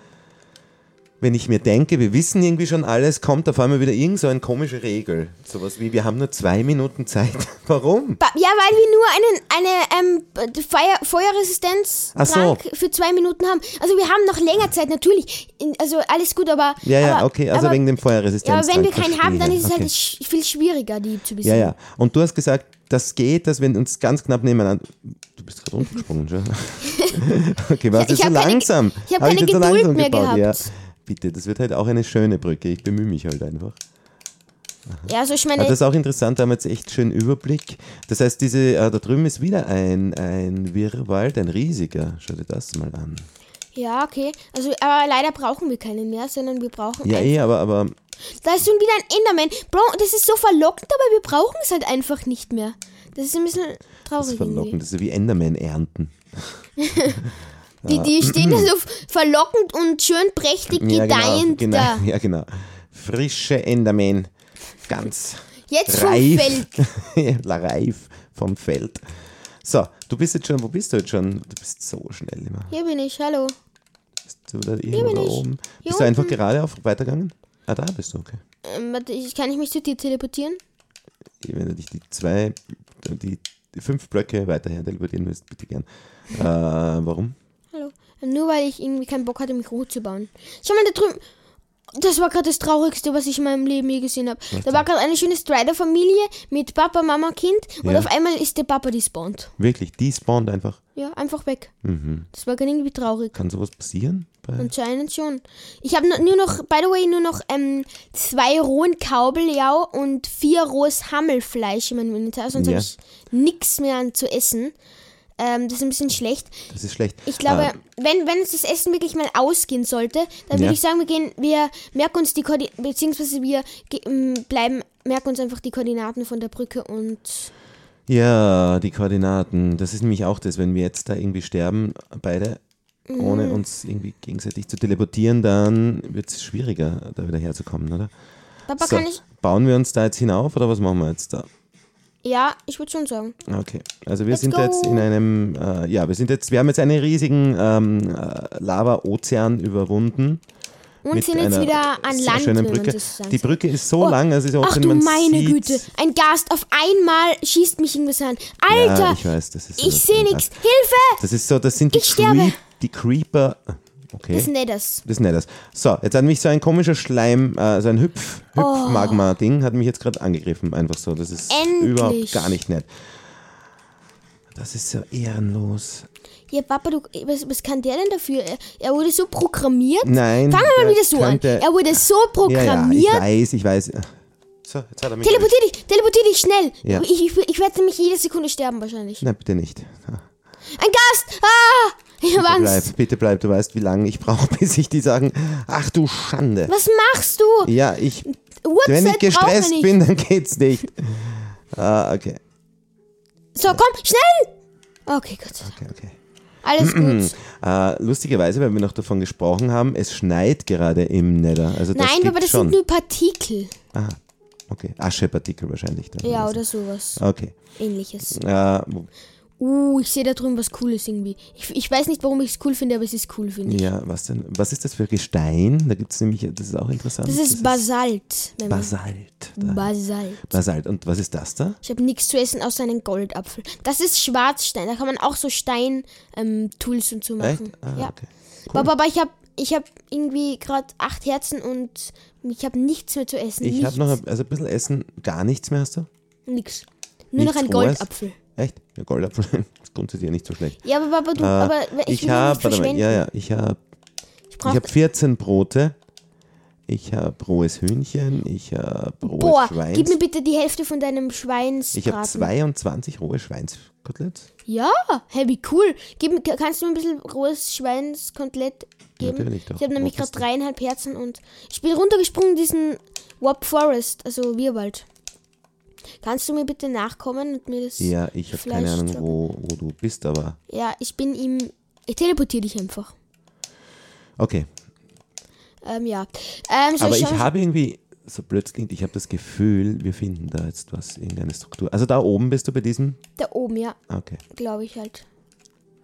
[1.20, 4.28] wenn ich mir denke, wir wissen irgendwie schon alles, kommt auf einmal wieder irgend so
[4.28, 5.28] eine komische Regel.
[5.44, 7.33] Sowas wie, wir haben nur zwei Minuten Zeit.
[7.66, 8.16] Warum?
[8.37, 12.57] Ja, weil wir nur einen, eine ähm, Feuer, Feuerresistenz so.
[12.74, 13.61] Für zwei Minuten haben.
[13.81, 15.48] Also wir haben noch länger Zeit, natürlich.
[15.81, 16.74] Also alles gut, aber.
[16.83, 18.48] Ja, ja, aber, okay, also aber, wegen dem Feuerresistenz.
[18.48, 19.81] Ja, aber wenn wir keinen haben, dann ist es okay.
[19.81, 19.92] halt
[20.28, 21.59] viel schwieriger, die zu Ja, besiegen.
[21.59, 21.74] ja.
[21.96, 24.85] Und du hast gesagt, das geht, dass wir uns ganz knapp nebeneinander.
[25.37, 26.44] Du bist gerade runtergesprungen, schon.
[27.70, 28.92] okay, warst Ja, du so keine- langsam?
[29.09, 30.37] ich hab Hab keine Geduld mehr gebaut?
[30.37, 30.52] Ja.
[31.09, 32.68] Bitte, das wird halt auch eine schöne Brücke.
[32.68, 33.73] Ich bemühe mich halt einfach.
[35.11, 37.79] Ja, also ich meine, das ist auch interessant, da haben wir jetzt echt schön Überblick.
[38.09, 42.16] Das heißt, diese, äh, da drüben ist wieder ein, ein Wirrwald, ein riesiger.
[42.18, 43.16] Schau dir das mal an.
[43.75, 44.33] ja, okay.
[44.55, 47.09] Also, aber leider brauchen wir keinen mehr, sondern wir brauchen.
[47.11, 47.87] Ja, eh, aber, aber
[48.42, 49.51] Da ist schon wieder ein Enderman.
[49.71, 52.75] Bro, das ist so verlockend, aber wir brauchen es halt einfach nicht mehr.
[53.16, 54.66] Das ist ein bisschen das traurig ist verlockend.
[54.66, 54.79] irgendwie.
[54.79, 56.11] Das ist wie Enderman ernten.
[57.82, 58.74] Die, die stehen da so
[59.08, 61.54] verlockend und schön prächtig Ja, genau, da.
[61.56, 62.44] genau, ja, genau.
[62.90, 64.26] Frische Enderman.
[64.88, 65.36] Ganz
[65.68, 66.40] Jetzt vom reif.
[67.14, 67.44] Feld.
[67.44, 68.98] La reif vom Feld.
[69.62, 71.30] So, du bist jetzt schon, wo bist du jetzt schon?
[71.40, 72.60] Du bist so schnell immer.
[72.70, 73.46] Hier bin ich, hallo.
[74.24, 75.28] Bist du da irgendwo bin da ich.
[75.28, 75.58] oben?
[75.82, 76.34] Hier bist du einfach unten.
[76.34, 77.32] geradeauf weitergegangen?
[77.66, 78.38] Ah, da bist du, okay.
[78.64, 80.54] Ähm, warte, ich, kann ich mich zu dir teleportieren?
[81.46, 82.52] Wenn du dich die zwei,
[83.06, 83.38] die,
[83.74, 85.84] die fünf Blöcke weiterher teleportieren willst, bitte gern.
[86.38, 87.34] Äh, warum?
[88.20, 90.28] Nur weil ich irgendwie keinen Bock hatte, mich hochzubauen.
[90.66, 91.18] Schau mal da drüben.
[91.94, 94.38] Das war gerade das Traurigste, was ich in meinem Leben je gesehen habe.
[94.62, 97.98] Da war gerade eine schöne Strider-Familie mit Papa, Mama, Kind und Ja.
[97.98, 99.50] auf einmal ist der Papa despawned.
[99.57, 100.83] Wirklich, die spawnt einfach.
[100.96, 101.70] Ja, einfach weg.
[101.83, 102.26] Mhm.
[102.33, 103.33] Das war gerade irgendwie traurig.
[103.33, 104.26] Kann sowas passieren?
[104.50, 105.42] Anscheinend schon.
[105.83, 110.62] Ich habe nur noch, by the way, nur noch ähm, zwei rohen Kaubeljau und vier
[110.62, 112.74] rohes Hammelfleisch in meinem Inventar, sonst Ja.
[112.74, 112.96] habe ich
[113.31, 114.72] nichts mehr an zu essen.
[115.38, 116.48] Ähm, das ist ein bisschen schlecht.
[116.72, 117.16] das ist schlecht.
[117.27, 120.72] Ich glaube, Äh, wenn, wenn uns das Essen wirklich mal ausgehen sollte, dann würde Ja.
[120.72, 125.29] ich sagen, wir gehen, wir merken uns die Koordinaten, beziehungsweise wir ge- m, bleiben, merken
[125.29, 127.18] uns einfach die Koordinaten von der Brücke und
[128.09, 129.77] ja, die Koordinaten.
[129.77, 132.59] Das ist nämlich auch das, wenn wir jetzt da irgendwie sterben, beide,
[133.07, 133.20] Mhm.
[133.24, 138.09] ohne uns irgendwie gegenseitig zu teleportieren, dann wird es schwieriger, da wieder herzukommen, oder?
[138.66, 139.22] Papa so, kann ich.
[139.40, 141.44] bauen wir uns da jetzt hinauf oder was machen wir jetzt da?
[142.24, 143.35] Ja, ich würde schon sagen.
[143.59, 144.61] Okay, also wir Let's sind go.
[144.61, 148.62] jetzt in einem, äh, ja, wir sind jetzt, wir haben jetzt einen riesigen ähm, äh,
[148.62, 150.40] Lava-Ozean überwunden.
[151.04, 152.42] Und sind jetzt wieder an Land.
[152.42, 152.94] schönen Brücke.
[153.31, 153.38] Die.
[153.38, 156.12] Brücke ist so Oh, lang, also ist auch, Ach du man meine sieht, Güte, ein
[156.12, 158.37] Gast auf einmal schießt mich irgendwas an.
[158.61, 159.78] Alter, Ja, ich weiß, das ist.
[159.83, 160.50] ich sehe nichts.
[160.61, 161.22] Hilfe!
[161.22, 162.38] Das ist so, das sind die, Ich sterbe.
[162.40, 162.52] Creep,
[162.83, 163.57] die Creeper.
[164.12, 164.33] Okay.
[164.35, 165.03] Das ist nicht das.
[165.05, 165.47] Das ist nicht das.
[165.75, 169.87] So, jetzt hat mich so ein komischer Schleim, äh, so ein Hüpf, Hüpf-Magma-Ding, hat mich
[169.87, 170.73] jetzt gerade angegriffen.
[170.73, 171.14] Einfach so.
[171.14, 171.90] Das ist Endlich.
[171.90, 172.85] überhaupt gar nicht nett.
[174.55, 176.05] Das ist so ehrenlos.
[176.51, 178.42] Ja, Papa, du, was, was kann der denn dafür?
[178.79, 180.07] Er, wurde so programmiert.
[180.07, 180.51] Nein.
[180.51, 181.38] Fangen wir mal der wieder so an.
[181.42, 183.14] Er wurde so Ja, ja, programmiert.
[183.14, 183.90] ich weiß, ich weiß.
[184.66, 185.27] So, jetzt hat er mich.
[185.27, 186.73] Teleportier dich, teleportier dich schnell.
[186.83, 187.01] Ja.
[187.03, 189.21] Ich, ich, ich werde nämlich jede Sekunde sterben wahrscheinlich.
[189.23, 189.81] Nein, bitte nicht.
[190.09, 190.16] Ein
[190.81, 191.40] Gast!
[191.42, 191.92] Ah!
[192.20, 193.40] Bitte bleib, bitte bleib.
[193.40, 195.33] Du weißt, wie lange ich brauche, bis ich die sagen,
[195.66, 196.68] ach du Schande.
[196.68, 197.70] Was machst du?
[197.70, 198.24] Ja, ich,
[198.66, 200.87] Uhrzeit wenn ich gestresst bin, dann geht's nicht.
[201.76, 202.35] Ah, okay,
[203.54, 204.54] So, komm, schnell!
[205.07, 205.72] Okay, Dank.
[205.76, 206.11] okay, okay.
[206.62, 207.38] Alles gut.
[207.64, 211.73] Äh, lustigerweise, weil wir noch davon gesprochen haben, es schneit gerade im Nether.
[211.79, 212.66] Also das Nein, aber das schon.
[212.69, 213.69] sind nur Partikel.
[213.94, 214.08] Aha,
[214.69, 214.94] okay.
[214.98, 216.31] Aschepartikel wahrscheinlich dann.
[216.31, 216.50] Ja, so.
[216.50, 217.16] oder sowas.
[217.21, 217.52] Okay.
[217.79, 218.37] Ähnliches.
[218.38, 218.81] Äh,
[219.61, 221.35] Uh, ich sehe da drüben was Cooles irgendwie.
[221.56, 223.81] Ich, ich weiß nicht, warum ich es cool finde, aber es ist cool, finde ich.
[223.83, 224.44] Ja, was denn?
[224.50, 225.83] Was ist das für Gestein?
[225.88, 227.29] Da gibt es nämlich, das ist auch interessant.
[227.29, 228.54] Das ist Basalt.
[228.59, 229.52] wenn man- Basalt.
[229.56, 229.73] Da.
[229.73, 230.48] Basalt.
[230.48, 230.87] Basalt.
[230.87, 231.75] Und was ist das da?
[231.83, 233.65] Ich habe nichts zu essen außer einen Goldapfel.
[233.83, 234.87] Das ist Schwarzstein.
[234.87, 237.73] Da kann man auch so Stein-Tools und so machen.
[237.81, 238.09] Ah, ja.
[238.11, 238.27] okay.
[238.73, 242.13] Aber, aber ich habe ich hab irgendwie gerade acht Herzen und
[242.44, 243.65] ich habe nichts mehr zu essen.
[243.65, 246.06] Ich habe noch ein, also ein bisschen Essen, gar nichts mehr hast du?
[246.46, 246.83] Nix.
[247.33, 247.98] Nur noch Nichts ein Rohes?
[248.59, 248.81] Echt?
[248.96, 249.44] Ja, Goldapfel
[249.83, 250.85] ist grundsätzlich ja nicht so schlecht.
[250.85, 253.77] Ja, aber, aber du, Äh, aber ich, ich habe, warte mal, ja, ja, ich habe
[254.50, 255.94] Ich ich hab 14 Brote.
[256.90, 259.96] Ich habe rohes Hühnchen, ich habe rohes boah, Schweins.
[259.96, 262.09] gib mir bitte die Hälfte von deinem Schweinsbraten.
[262.09, 264.46] ich habe 22 rohe Schweinskoteletts.
[264.65, 264.90] Ja,
[265.29, 265.94] hey, wie cool.
[266.19, 268.87] Gib, kannst du mir ein bisschen rohes Schweinskotelett
[269.19, 269.37] geben?
[269.37, 269.77] Natürlich doch.
[269.77, 271.40] Ich habe nämlich gerade dreieinhalb Herzen und
[271.71, 272.96] ich bin runtergesprungen in diesen
[273.40, 275.04] Warp Forest, also Wirwald.
[276.23, 277.99] Kannst du mir bitte nachkommen und mir das...
[277.99, 281.59] Ja, ich habe keine Ahnung, wo, wo du bist, aber Ja, ich bin ihm...
[282.07, 283.15] Ich teleportiere dich einfach.
[284.38, 284.67] okay.
[285.85, 286.27] Ähm, ja.
[286.71, 287.38] Ähm, Aber ich schauen?
[287.38, 291.55] habe irgendwie, so blöd klingt, ich habe das Gefühl, wir finden da jetzt was, irgendeine
[291.55, 291.92] Struktur.
[291.92, 293.15] Also da oben bist du bei diesem?
[293.37, 293.94] Da oben, ja.
[294.09, 294.37] Okay.
[294.57, 295.27] Glaube ich halt.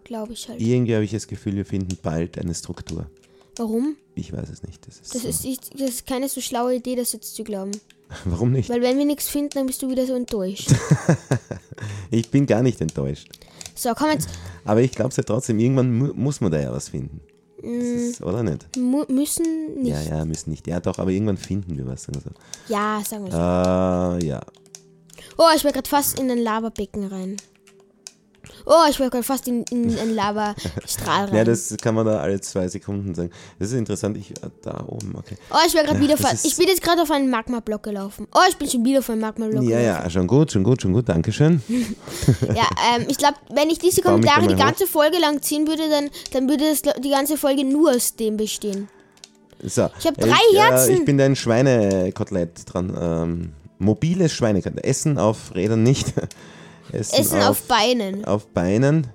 [0.05, 0.61] Glaube ich halt.
[0.61, 3.11] Irgendwie habe ich das Gefühl, wir finden bald eine Struktur.
[3.57, 3.97] Warum?
[4.15, 4.87] Ich weiß es nicht.
[4.87, 5.29] Das ist Das so.
[5.29, 7.73] ist, ich- das ist keine so schlaue Idee, das jetzt zu glauben.
[8.25, 8.69] Warum nicht?
[8.69, 10.71] Weil wenn wir nichts finden, dann bist du wieder so enttäuscht.
[12.11, 13.29] Ich bin gar nicht enttäuscht.
[13.75, 14.29] So, komm jetzt.
[14.65, 17.21] Aber ich glaube es ja trotzdem, irgendwann mu muss man da ja was finden.
[17.63, 17.81] Mm.
[17.81, 18.77] ist, oder nicht?
[18.77, 19.91] Mu müssen nicht.
[19.91, 20.67] Ja, ja, müssen nicht.
[20.67, 22.05] Ja, doch, aber irgendwann finden wir was.
[22.05, 22.73] Sagen wir so.
[22.73, 23.39] Ja, sagen wir so.
[23.39, 24.41] Äh, ja.
[25.39, 27.37] Oh, ich war gerade fast in ein Lavabecken rein.
[28.67, 31.35] Oh, ich war gerade fast in, in ein Lavastrahl rein.
[31.35, 33.31] Ja, das kann man da alle zwei Sekunden sagen.
[33.59, 34.17] Das ist interessant.
[34.17, 35.37] Ich, äh, da oben, okay.
[35.51, 36.45] oh, ich war gerade Ja, wieder fast.
[36.45, 38.27] Ich bin jetzt gerade auf einen Magma-Block gelaufen.
[38.35, 40.03] Oh, ich bin schon wieder auf einen Magma-Block Ja, gelaufen.
[40.05, 41.09] ja, schon gut, schon gut, schon gut.
[41.09, 41.63] Dankeschön.
[42.55, 46.09] Ja, ähm, ich glaube, wenn ich diese Kommentare die ganze Folge lang ziehen würde, dann,
[46.33, 48.89] dann würde das, die ganze Folge nur aus dem bestehen.
[49.63, 50.95] So, Ich hab drei äh, Herzen.
[50.95, 52.97] ich bin dein Schweinekotelett dran.
[53.01, 54.85] Ähm, mobiles Schweinekotelett.
[54.85, 56.13] Essen auf Rädern nicht.
[56.95, 58.25] Essen, Essen auf, Beinen.
[58.25, 59.07] auf Beinen.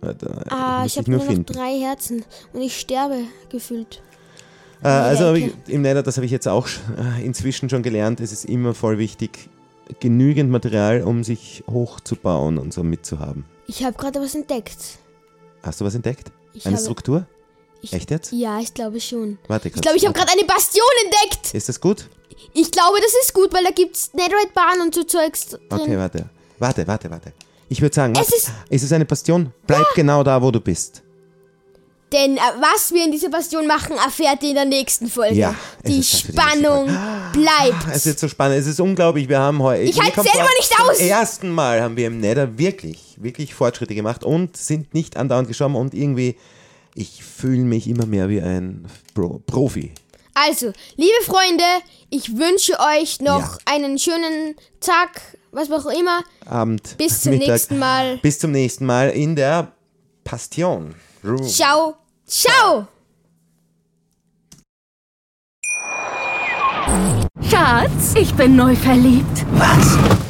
[0.00, 3.18] Warte, Ah, ich habe nur nur noch drei Herzen und ich sterbe
[3.50, 4.02] gefühlt.
[4.82, 6.66] Äh, also ich, im Nether, das habe ich jetzt auch
[7.18, 9.50] äh, inzwischen schon gelernt, es ist immer voll wichtig,
[10.00, 13.44] genügend Material, um sich hochzubauen und so mitzuhaben.
[13.66, 14.78] Ich habe gerade was entdeckt.
[15.62, 16.32] Hast du was entdeckt?
[16.54, 17.26] Ich Eine habe, Struktur?
[17.82, 18.32] ich, Echt jetzt?
[18.32, 19.38] Ja, ich glaube schon.
[19.48, 19.82] Warte Ich kurz.
[19.82, 21.54] glaube, ich habe gerade eine Bastion entdeckt.
[21.54, 22.08] Ist das gut?
[22.54, 25.60] Ich glaube, das ist gut, weil da gibt's Netherite-Bahn und so Zeugs drin.
[25.70, 26.30] Okay, warte.
[26.60, 27.32] Warte, warte, warte.
[27.68, 29.52] Ich würde sagen, Es ist- ist es eine Bastion?
[29.66, 31.02] Bleib genau da, wo du bist.
[32.12, 35.36] Denn äh, was wir in dieser Bastion machen, erfährt ihr in der nächsten Folge.
[35.36, 35.54] Ja,
[35.86, 36.86] Die für die Spannung
[37.32, 37.86] bleibt.
[37.92, 38.58] Es ist so spannend.
[38.58, 39.28] Es ist unglaublich.
[39.28, 39.82] Wir haben heute.
[39.84, 40.98] Ich halte selber nicht aus.
[40.98, 45.46] Zum ersten Mal haben wir im Nether wirklich, wirklich Fortschritte gemacht und sind nicht andauernd
[45.46, 46.36] gestorben und irgendwie,
[46.96, 49.92] ich fühle mich immer mehr wie ein Pro Profi.
[50.42, 51.64] Also, liebe Freunde,
[52.08, 53.58] ich wünsche euch noch Ja.
[53.66, 55.20] einen schönen Tag,
[55.52, 56.22] was auch immer.
[56.46, 56.96] Abend.
[56.96, 57.48] Bis zum Mittag.
[57.48, 58.16] nächsten Mal.
[58.18, 59.72] Bis zum nächsten Mal in der
[60.24, 60.94] Passion.
[61.22, 61.46] Room.
[61.46, 61.96] Ciao.
[62.26, 62.86] Ciao.
[67.50, 69.44] Schatz, ich bin neu verliebt.
[69.52, 70.29] Was?